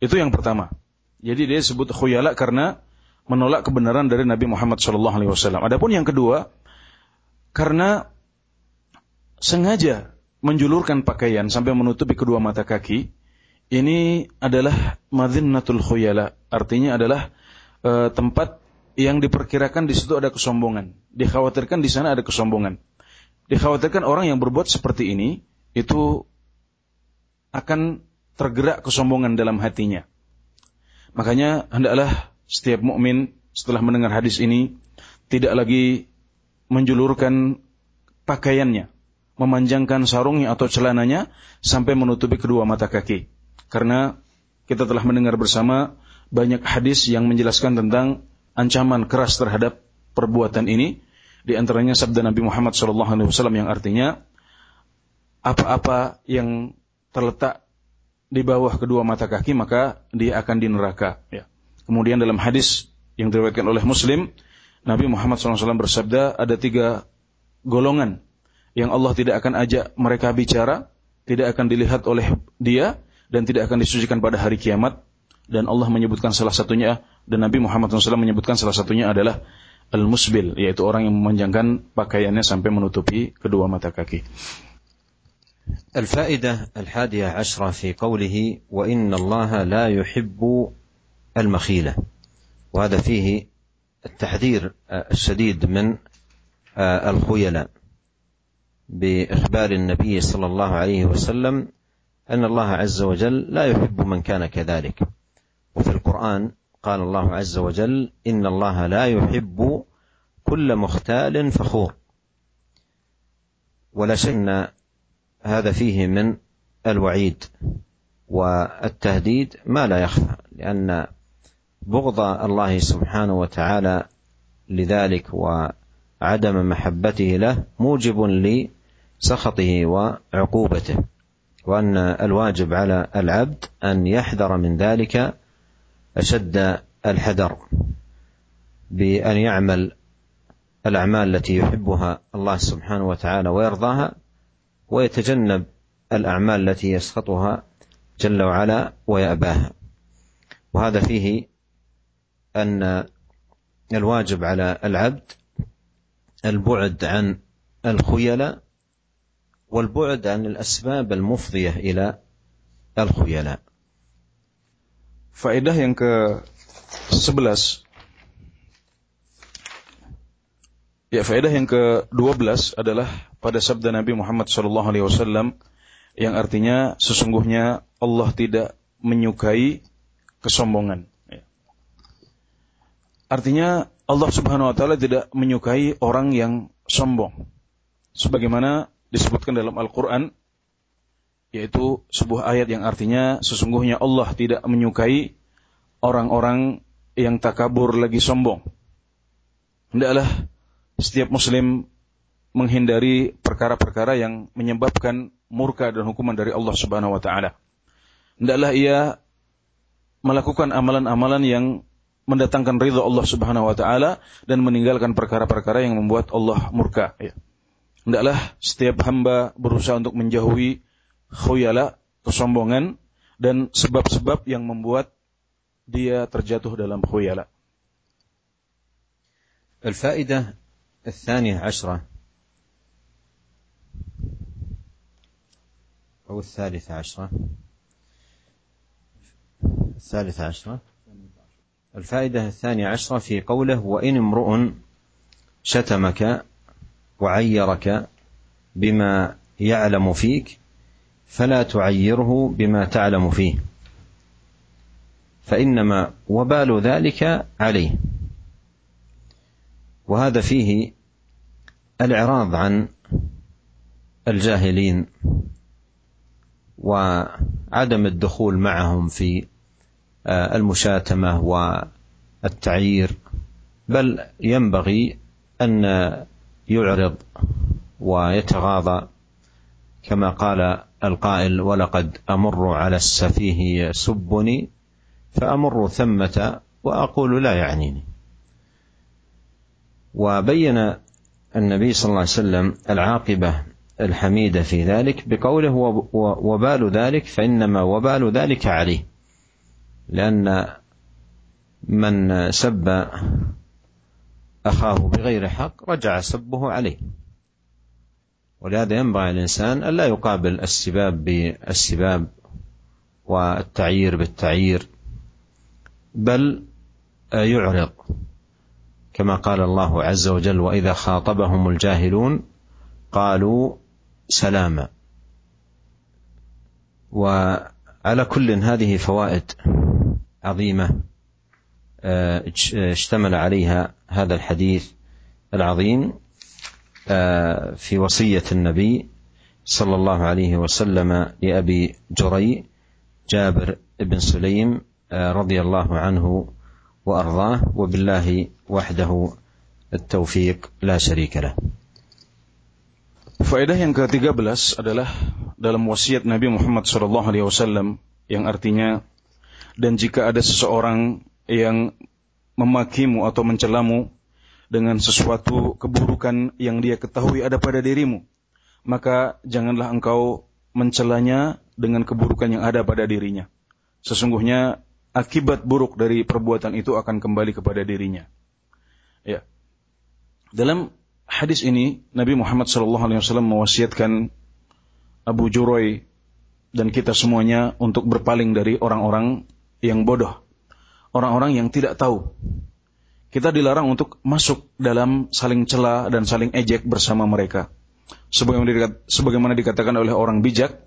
Itu 0.00 0.16
yang 0.16 0.32
pertama. 0.32 0.72
Jadi 1.18 1.50
dia 1.50 1.60
sebut 1.60 1.90
khuyala 1.90 2.32
karena 2.38 2.80
menolak 3.28 3.66
kebenaran 3.66 4.08
dari 4.08 4.24
Nabi 4.24 4.48
Muhammad 4.48 4.80
SAW. 4.80 5.60
Adapun 5.60 5.92
yang 5.92 6.06
kedua, 6.06 6.48
karena 7.52 8.08
sengaja 9.42 10.16
menjulurkan 10.40 11.02
pakaian 11.02 11.50
sampai 11.50 11.74
menutupi 11.74 12.14
kedua 12.14 12.38
mata 12.40 12.64
kaki, 12.64 13.10
ini 13.68 14.30
adalah 14.40 14.96
madinnatul 15.12 15.84
khuyala. 15.84 16.32
Artinya 16.48 16.96
adalah 16.96 17.28
e, 17.84 18.08
tempat 18.08 18.64
yang 18.96 19.20
diperkirakan 19.20 19.84
di 19.84 19.94
situ 19.94 20.16
ada 20.16 20.32
kesombongan. 20.32 20.96
Dikhawatirkan 21.12 21.84
di 21.84 21.90
sana 21.92 22.16
ada 22.16 22.24
kesombongan. 22.24 22.80
Dikhawatirkan 23.48 24.04
orang 24.04 24.28
yang 24.28 24.38
berbuat 24.38 24.68
seperti 24.68 25.16
ini 25.16 25.40
itu 25.72 26.24
akan 27.52 28.04
tergerak 28.36 28.84
kesombongan 28.84 29.34
dalam 29.34 29.56
hatinya. 29.58 30.04
Makanya 31.16 31.66
hendaklah 31.72 32.30
setiap 32.44 32.84
mukmin 32.84 33.34
setelah 33.56 33.82
mendengar 33.82 34.12
hadis 34.12 34.38
ini 34.38 34.76
tidak 35.32 35.56
lagi 35.56 36.06
menjulurkan 36.68 37.58
pakaiannya, 38.28 38.92
memanjangkan 39.40 40.04
sarungnya 40.04 40.52
atau 40.52 40.68
celananya 40.68 41.32
sampai 41.64 41.96
menutupi 41.96 42.36
kedua 42.36 42.68
mata 42.68 42.86
kaki. 42.86 43.26
Karena 43.72 44.20
kita 44.68 44.84
telah 44.84 45.00
mendengar 45.02 45.40
bersama 45.40 45.96
banyak 46.28 46.60
hadis 46.60 47.08
yang 47.08 47.24
menjelaskan 47.24 47.80
tentang 47.80 48.28
ancaman 48.52 49.08
keras 49.08 49.40
terhadap 49.40 49.80
perbuatan 50.12 50.68
ini. 50.68 51.00
Di 51.48 51.56
antaranya 51.56 51.96
sabda 51.96 52.20
Nabi 52.20 52.44
Muhammad 52.44 52.76
SAW 52.76 53.32
yang 53.56 53.72
artinya 53.72 54.20
apa-apa 55.40 56.20
yang 56.28 56.76
terletak 57.08 57.64
di 58.28 58.44
bawah 58.44 58.76
kedua 58.76 59.00
mata 59.00 59.24
kaki 59.24 59.56
maka 59.56 60.04
dia 60.12 60.36
akan 60.36 60.56
di 60.60 60.68
neraka. 60.68 61.24
Ya. 61.32 61.48
Kemudian 61.88 62.20
dalam 62.20 62.36
hadis 62.36 62.92
yang 63.16 63.32
diriwayatkan 63.32 63.64
oleh 63.64 63.80
Muslim, 63.80 64.28
Nabi 64.84 65.08
Muhammad 65.08 65.40
SAW 65.40 65.56
bersabda 65.56 66.36
ada 66.36 66.60
tiga 66.60 67.08
golongan 67.64 68.20
yang 68.76 68.92
Allah 68.92 69.16
tidak 69.16 69.40
akan 69.40 69.56
ajak 69.56 69.96
mereka 69.96 70.36
bicara, 70.36 70.92
tidak 71.24 71.56
akan 71.56 71.72
dilihat 71.72 72.04
oleh 72.04 72.36
dia, 72.60 73.00
dan 73.32 73.48
tidak 73.48 73.72
akan 73.72 73.80
disucikan 73.80 74.20
pada 74.20 74.36
hari 74.36 74.60
kiamat 74.60 75.00
dan 75.48 75.64
Allah 75.64 75.88
menyebutkan 75.88 76.36
salah 76.36 76.52
satunya 76.52 77.00
dan 77.24 77.40
Nabi 77.40 77.56
Muhammad 77.56 77.88
SAW 77.88 78.20
menyebutkan 78.20 78.60
salah 78.60 78.76
satunya 78.76 79.08
adalah 79.08 79.40
al-musbil 79.92 80.52
yaitu 80.60 80.84
orang 80.84 81.08
yang 81.08 81.16
memanjangkan 81.16 81.82
pakaiannya 81.96 82.44
sampai 82.44 82.70
menutupi 82.72 83.32
kedua 83.36 83.68
mata 83.68 83.90
kaki. 83.92 84.22
الفائدة 85.96 86.72
الحادية 86.76 87.26
عشرة 87.26 87.70
في 87.70 87.92
قوله 87.92 88.60
وإن 88.70 89.14
الله 89.14 89.62
لا 89.62 89.88
يحب 89.88 90.72
المخيلة 91.36 91.96
وهذا 92.72 92.98
فيه 92.98 93.46
التحذير 94.06 94.72
الشديد 94.90 95.66
من 95.66 95.96
الخيلاء 96.80 97.70
بإخبار 98.88 99.70
النبي 99.70 100.20
صلى 100.20 100.46
الله 100.46 100.70
عليه 100.72 101.04
وسلم 101.04 101.68
أن 102.30 102.44
الله 102.44 102.68
عز 102.68 103.02
وجل 103.02 103.36
لا 103.52 103.64
يحب 103.66 104.00
من 104.00 104.22
كان 104.22 104.46
كذلك 104.46 105.02
وفي 105.74 105.90
القرآن 105.90 106.50
قال 106.88 107.00
الله 107.00 107.36
عز 107.36 107.58
وجل 107.58 108.12
إن 108.26 108.46
الله 108.46 108.86
لا 108.86 109.06
يحب 109.06 109.84
كل 110.44 110.76
مختال 110.76 111.52
فخور. 111.52 111.94
ولا 113.92 114.14
شك 114.14 114.28
أن 114.28 114.68
هذا 115.42 115.72
فيه 115.72 116.06
من 116.06 116.36
الوعيد 116.86 117.44
والتهديد 118.28 119.56
ما 119.66 119.86
لا 119.86 119.98
يخفى 119.98 120.36
لأن 120.56 121.06
بغض 121.82 122.20
الله 122.20 122.78
سبحانه 122.78 123.40
وتعالى 123.40 124.06
لذلك 124.68 125.34
وعدم 125.34 126.68
محبته 126.68 127.36
له 127.36 127.64
موجب 127.78 128.20
لسخطه 129.20 129.86
وعقوبته 129.86 130.96
وأن 131.66 131.96
الواجب 131.96 132.74
على 132.74 133.06
العبد 133.16 133.64
أن 133.84 134.06
يحذر 134.06 134.56
من 134.56 134.76
ذلك 134.76 135.34
أشد 136.18 136.80
الحذر 137.06 137.58
بأن 138.90 139.36
يعمل 139.36 139.92
الأعمال 140.86 141.36
التي 141.36 141.56
يحبها 141.56 142.20
الله 142.34 142.56
سبحانه 142.56 143.08
وتعالى 143.08 143.48
ويرضاها 143.48 144.14
ويتجنب 144.88 145.64
الأعمال 146.12 146.68
التي 146.68 146.92
يسخطها 146.92 147.62
جل 148.20 148.42
وعلا 148.42 148.92
ويأباها. 149.06 149.72
وهذا 150.72 151.00
فيه 151.00 151.48
أن 152.56 153.04
الواجب 153.94 154.44
على 154.44 154.78
العبد 154.84 155.32
البعد 156.44 157.04
عن 157.04 157.38
الخيلاء 157.86 158.62
والبعد 159.68 160.26
عن 160.26 160.46
الأسباب 160.46 161.12
المفضية 161.12 161.70
إلى 161.70 162.18
الخيلاء. 162.98 163.67
Faedah 165.38 165.76
yang 165.78 165.94
ke-11 165.94 167.86
Ya, 171.08 171.24
faedah 171.24 171.48
yang 171.48 171.64
ke-12 171.64 172.76
adalah 172.76 173.08
pada 173.40 173.64
sabda 173.64 173.96
Nabi 173.96 174.12
Muhammad 174.12 174.44
SAW 174.52 175.56
yang 176.20 176.34
artinya 176.36 177.00
sesungguhnya 177.00 177.80
Allah 177.96 178.28
tidak 178.36 178.76
menyukai 179.00 179.80
kesombongan. 180.44 181.08
Ya. 181.32 181.48
Artinya 183.32 183.88
Allah 184.04 184.30
Subhanahu 184.34 184.68
wa 184.68 184.76
taala 184.76 185.00
tidak 185.00 185.32
menyukai 185.32 185.96
orang 186.04 186.36
yang 186.36 186.68
sombong. 186.84 187.48
Sebagaimana 188.12 188.92
disebutkan 189.08 189.56
dalam 189.56 189.80
Al-Qur'an 189.80 190.36
yaitu 191.48 192.04
sebuah 192.12 192.44
ayat 192.44 192.68
yang 192.68 192.84
artinya 192.84 193.40
sesungguhnya 193.40 193.96
Allah 193.96 194.28
tidak 194.36 194.60
menyukai 194.68 195.32
orang-orang 196.04 196.84
yang 197.18 197.40
takabur 197.40 197.96
lagi 197.96 198.20
sombong. 198.20 198.62
Hendaklah 199.90 200.28
setiap 201.00 201.32
muslim 201.32 201.88
menghindari 202.52 203.32
perkara-perkara 203.40 204.20
yang 204.20 204.52
menyebabkan 204.52 205.32
murka 205.48 205.88
dan 205.88 206.04
hukuman 206.04 206.36
dari 206.36 206.52
Allah 206.52 206.74
Subhanahu 206.76 207.16
wa 207.16 207.22
taala. 207.22 207.56
Hendaklah 208.36 208.70
ia 208.76 208.98
melakukan 210.20 210.70
amalan-amalan 210.70 211.42
yang 211.46 211.64
mendatangkan 212.28 212.76
ridha 212.76 213.00
Allah 213.00 213.24
Subhanahu 213.24 213.72
wa 213.72 213.74
taala 213.74 214.20
dan 214.44 214.60
meninggalkan 214.60 215.16
perkara-perkara 215.16 215.88
yang 215.88 215.96
membuat 215.96 216.28
Allah 216.36 216.68
murka 216.76 217.16
ya. 217.16 217.32
Hendaklah 218.04 218.36
setiap 218.60 219.00
hamba 219.08 219.56
berusaha 219.56 219.96
untuk 219.96 220.12
menjauhi 220.12 220.84
khuyala, 221.32 221.96
kesombongan 222.24 222.96
dan 223.38 223.70
sebab-sebab 223.70 224.44
yang 224.48 224.66
membuat 224.66 225.12
dia 225.88 226.26
terjatuh 226.28 226.74
dalam 226.76 227.00
khuyala. 227.04 227.48
الفائدة 229.78 230.54
الثانية 231.06 231.58
عشرة 231.58 232.02
أو 236.30 236.38
الثالثة 236.38 236.94
عشرة 236.94 237.30
الثالثة 239.96 240.44
عشرة 240.44 240.78
الفائدة 241.94 242.46
الثانية 242.46 242.88
عشرة 242.88 243.18
في 243.18 243.40
قوله 243.40 243.78
وإن 243.78 244.16
امرؤ 244.16 244.70
شتمك 245.62 246.44
وعيرك 247.20 248.08
بما 248.76 249.36
يعلم 249.60 250.12
فيك 250.12 250.58
فلا 251.28 251.62
تعيره 251.62 252.54
بما 252.58 252.84
تعلم 252.84 253.30
فيه. 253.30 253.58
فإنما 255.42 256.10
وبال 256.28 256.80
ذلك 256.80 257.46
عليه. 257.60 257.90
وهذا 260.08 260.40
فيه 260.40 260.92
الإعراض 262.00 262.54
عن 262.54 262.88
الجاهلين 264.28 265.06
وعدم 266.78 268.06
الدخول 268.06 268.58
معهم 268.58 269.08
في 269.08 269.46
آه، 270.26 270.56
المشاتمة 270.56 271.40
والتعيير 271.40 273.16
بل 273.88 274.20
ينبغي 274.40 275.18
أن 275.60 275.84
يعرض 276.68 277.16
ويتغاضى 278.00 279.08
كما 280.02 280.30
قال 280.30 280.82
القائل 281.04 281.60
ولقد 281.60 282.18
أمر 282.30 282.68
على 282.74 282.96
السفيه 282.96 283.88
يسبني 283.88 284.70
فأمر 285.32 285.88
ثمة 285.88 286.60
وأقول 286.82 287.42
لا 287.42 287.54
يعنيني. 287.54 288.04
وبين 290.14 290.94
النبي 291.56 291.92
صلى 291.92 292.08
الله 292.08 292.20
عليه 292.20 292.30
وسلم 292.30 292.74
العاقبة 292.90 293.62
الحميدة 294.00 294.62
في 294.62 294.84
ذلك 294.84 295.28
بقوله 295.28 295.70
وبال 296.12 296.90
ذلك 296.90 297.26
فإنما 297.26 297.82
وبال 297.82 298.32
ذلك 298.32 298.66
عليه. 298.66 299.06
لأن 300.08 300.66
من 301.82 302.50
سب 302.50 303.08
أخاه 304.66 304.94
بغير 304.94 305.48
حق 305.48 305.90
رجع 305.90 306.20
سبه 306.20 306.72
عليه. 306.72 306.96
ولهذا 308.60 308.96
ينبغي 308.96 309.30
الإنسان 309.30 309.84
ألا 309.84 310.06
يقابل 310.06 310.60
السباب 310.60 311.24
بالسباب 311.24 312.26
والتعيير 313.24 314.16
بالتعيير 314.16 314.88
بل 316.14 316.64
يعرض 317.32 317.90
كما 319.18 319.36
قال 319.36 319.60
الله 319.60 320.04
عز 320.04 320.28
وجل 320.28 320.60
وإذا 320.60 320.92
خاطبهم 320.92 321.68
الجاهلون 321.68 322.42
قالوا 323.12 323.76
سلاما. 324.28 324.88
وعلى 327.12 328.24
كل 328.28 328.50
هذه 328.50 328.96
فوائد 328.96 329.52
عظيمة 330.44 331.00
آه، 332.00 332.52
اشتمل 332.74 333.34
عليها 333.34 333.94
هذا 334.08 334.34
الحديث 334.34 334.90
العظيم. 335.54 336.02
آه، 336.02 336.12
في 337.75 337.97
وصيه 337.97 338.43
النبي 338.51 339.07
صلى 339.65 339.95
الله 339.95 340.19
عليه 340.23 340.57
وسلم 340.57 341.31
لابي 341.41 341.95
جري 342.11 342.63
جابر 343.29 343.77
بن 343.99 344.19
سليم 344.19 344.81
آه، 345.11 345.31
رضي 345.31 345.61
الله 345.61 345.99
عنه 345.99 346.47
وارضاه 347.05 347.61
وبالله 347.75 348.47
وحده 348.69 349.11
التوفيق 349.93 350.71
لا 350.81 350.97
شريك 350.97 351.37
له. 351.37 351.53
Faedah 353.43 353.75
yang 353.75 353.91
ke-13 353.91 354.79
adalah 354.79 355.09
dalam 355.59 355.83
wasiat 355.91 356.23
Nabi 356.23 356.47
Muhammad 356.47 356.87
SAW 356.87 357.99
yang 358.31 358.43
artinya 358.47 359.03
dan 359.75 359.99
jika 359.99 360.31
ada 360.31 360.39
seseorang 360.39 361.27
yang 361.45 361.91
memakimu 362.55 363.27
atau 363.27 363.43
mencelamu 363.43 364.09
dengan 364.68 365.00
sesuatu 365.00 365.74
keburukan 365.80 366.56
yang 366.60 366.84
dia 366.84 367.00
ketahui 367.00 367.40
ada 367.40 367.56
pada 367.56 367.80
dirimu, 367.80 368.24
maka 368.84 369.40
janganlah 369.44 369.88
engkau 369.88 370.48
mencelanya 370.76 371.60
dengan 371.74 372.04
keburukan 372.04 372.52
yang 372.52 372.62
ada 372.62 372.84
pada 372.84 373.08
dirinya. 373.08 373.48
Sesungguhnya 374.04 374.84
akibat 375.16 375.64
buruk 375.64 375.96
dari 375.96 376.22
perbuatan 376.22 376.76
itu 376.76 376.94
akan 376.94 377.18
kembali 377.18 377.56
kepada 377.56 377.82
dirinya. 377.82 378.28
Ya. 379.24 379.42
Dalam 380.54 380.92
hadis 381.28 381.64
ini 381.64 382.04
Nabi 382.12 382.36
Muhammad 382.38 382.68
SAW 382.70 383.42
mewasiatkan 383.44 384.32
Abu 385.28 385.52
Juroy 385.52 386.08
dan 386.72 386.88
kita 386.92 387.12
semuanya 387.12 387.76
untuk 387.80 388.08
berpaling 388.08 388.52
dari 388.56 388.76
orang-orang 388.80 389.48
yang 389.84 390.04
bodoh, 390.08 390.44
orang-orang 391.12 391.56
yang 391.56 391.68
tidak 391.68 391.96
tahu. 392.00 392.32
Kita 393.38 393.54
dilarang 393.54 393.86
untuk 393.86 394.18
masuk 394.26 394.66
dalam 394.82 395.30
saling 395.30 395.62
cela 395.62 396.10
dan 396.10 396.26
saling 396.26 396.50
ejek 396.58 396.82
bersama 396.82 397.22
mereka. 397.22 397.70
Sebagaimana 398.34 399.54
dikatakan 399.54 399.94
oleh 399.94 400.10
orang 400.10 400.42
bijak, 400.42 400.82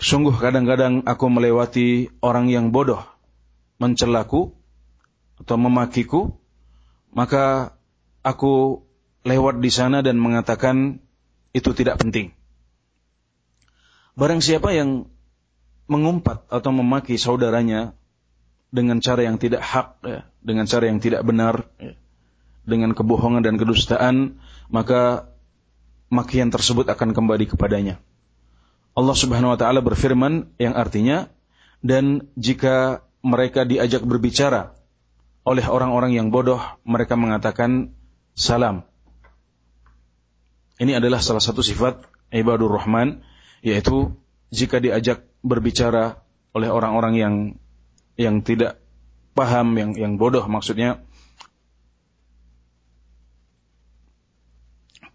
sungguh 0.00 0.32
kadang-kadang 0.40 1.04
aku 1.04 1.28
melewati 1.28 2.08
orang 2.24 2.48
yang 2.48 2.72
bodoh 2.72 3.04
mencelaku 3.76 4.56
atau 5.36 5.56
memakiku, 5.60 6.32
maka 7.12 7.76
aku 8.24 8.80
lewat 9.28 9.60
di 9.60 9.68
sana 9.68 10.00
dan 10.00 10.16
mengatakan 10.16 11.04
itu 11.52 11.76
tidak 11.76 12.00
penting. 12.00 12.32
Barang 14.16 14.40
siapa 14.40 14.72
yang 14.72 15.12
mengumpat 15.92 16.40
atau 16.48 16.72
memaki 16.72 17.20
saudaranya 17.20 17.99
dengan 18.70 19.02
cara 19.02 19.26
yang 19.26 19.36
tidak 19.36 19.62
hak, 19.62 19.88
ya, 20.06 20.20
dengan 20.42 20.64
cara 20.66 20.86
yang 20.86 21.02
tidak 21.02 21.26
benar, 21.26 21.66
ya, 21.82 21.98
dengan 22.62 22.94
kebohongan 22.94 23.42
dan 23.42 23.58
kedustaan, 23.58 24.38
maka 24.70 25.30
makian 26.10 26.50
tersebut 26.54 26.86
akan 26.90 27.14
kembali 27.14 27.50
kepadanya. 27.50 27.98
Allah 28.94 29.16
Subhanahu 29.16 29.54
wa 29.54 29.58
taala 29.58 29.82
berfirman 29.82 30.50
yang 30.58 30.74
artinya 30.74 31.30
dan 31.80 32.30
jika 32.34 33.06
mereka 33.22 33.62
diajak 33.62 34.02
berbicara 34.02 34.74
oleh 35.46 35.64
orang-orang 35.64 36.12
yang 36.14 36.28
bodoh, 36.28 36.60
mereka 36.84 37.16
mengatakan 37.16 37.94
salam. 38.36 38.84
Ini 40.80 40.96
adalah 40.96 41.20
salah 41.20 41.44
satu 41.44 41.60
sifat 41.60 42.08
ibadur 42.32 42.72
rahman 42.72 43.20
yaitu 43.60 44.16
jika 44.48 44.80
diajak 44.80 45.28
berbicara 45.44 46.24
oleh 46.56 46.68
orang-orang 46.72 47.14
yang 47.16 47.34
yang 48.19 48.41
tidak 48.41 48.79
paham 49.35 49.75
yang 49.75 49.91
yang 49.99 50.13
bodoh 50.15 50.43
maksudnya 50.47 51.03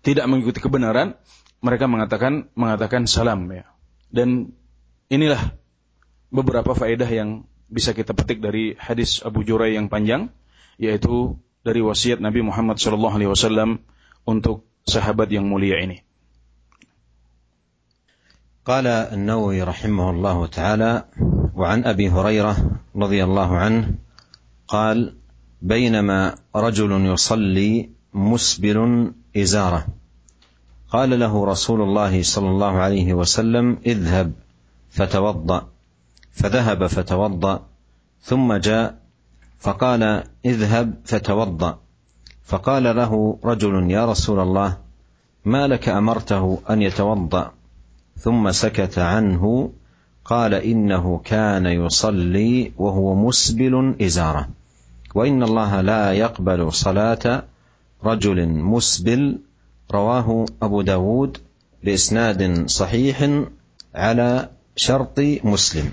tidak 0.00 0.28
mengikuti 0.28 0.60
kebenaran 0.60 1.16
mereka 1.60 1.88
mengatakan 1.88 2.48
mengatakan 2.56 3.04
salam 3.08 3.48
ya 3.48 3.64
dan 4.12 4.52
inilah 5.08 5.56
beberapa 6.32 6.72
faedah 6.72 7.08
yang 7.08 7.48
bisa 7.70 7.94
kita 7.94 8.12
petik 8.12 8.42
dari 8.42 8.74
hadis 8.76 9.22
Abu 9.22 9.46
Jurai 9.46 9.78
yang 9.78 9.86
panjang 9.86 10.34
yaitu 10.80 11.38
dari 11.60 11.84
wasiat 11.84 12.18
Nabi 12.18 12.40
Muhammad 12.40 12.80
SAW 12.80 13.78
untuk 14.24 14.64
sahabat 14.88 15.28
yang 15.28 15.44
mulia 15.48 15.80
ini. 15.80 16.04
قال 18.60 18.86
النووي 18.86 19.62
رحمه 19.64 20.06
الله 20.10 20.38
تعالى 20.46 20.92
وعن 21.56 21.78
ابي 21.84 22.06
هريره 22.12 22.54
رضي 22.95 23.23
الله 23.23 23.57
عنه 23.57 23.91
قال 24.67 25.15
بينما 25.61 26.35
رجل 26.55 27.05
يصلي 27.05 27.89
مسبل 28.13 29.11
إزارة. 29.37 29.85
قال 30.89 31.19
له 31.19 31.45
رسول 31.45 31.81
الله 31.81 32.23
صلى 32.23 32.49
الله 32.49 32.73
عليه 32.77 33.13
وسلم 33.13 33.77
اذهب 33.85 34.33
فتوضأ. 34.89 35.67
فذهب 36.31 36.87
فتوضأ 36.87 37.65
ثم 38.21 38.53
جاء 38.53 38.99
فقال 39.59 40.23
اذهب 40.45 40.93
فتوضأ. 41.05 41.79
فقال 42.43 42.83
له 42.83 43.39
رجل 43.43 43.91
يا 43.91 44.05
رسول 44.05 44.39
الله 44.39 44.77
ما 45.45 45.67
لك 45.67 45.89
أمرته 45.89 46.61
أن 46.69 46.81
يتوضأ؟ 46.81 47.51
ثم 48.17 48.51
سكت 48.51 48.99
عنه 48.99 49.71
قال 50.25 50.53
إنه 50.53 51.21
كان 51.25 51.65
يصلي 51.65 52.71
وهو 52.77 53.15
مسبل 53.15 53.95
إزارة. 54.01 54.49
وإن 55.15 55.43
الله 55.43 55.81
لا 55.81 56.13
يقبل 56.13 56.73
صلاة 56.73 57.43
رجل 58.03 58.47
مسبل. 58.47 59.39
رواه 59.91 60.45
أبو 60.61 60.81
داود 60.81 61.37
بإسناد 61.83 62.67
صحيح 62.67 63.29
على 63.95 64.49
شرط 64.75 65.19
مسلم. 65.43 65.91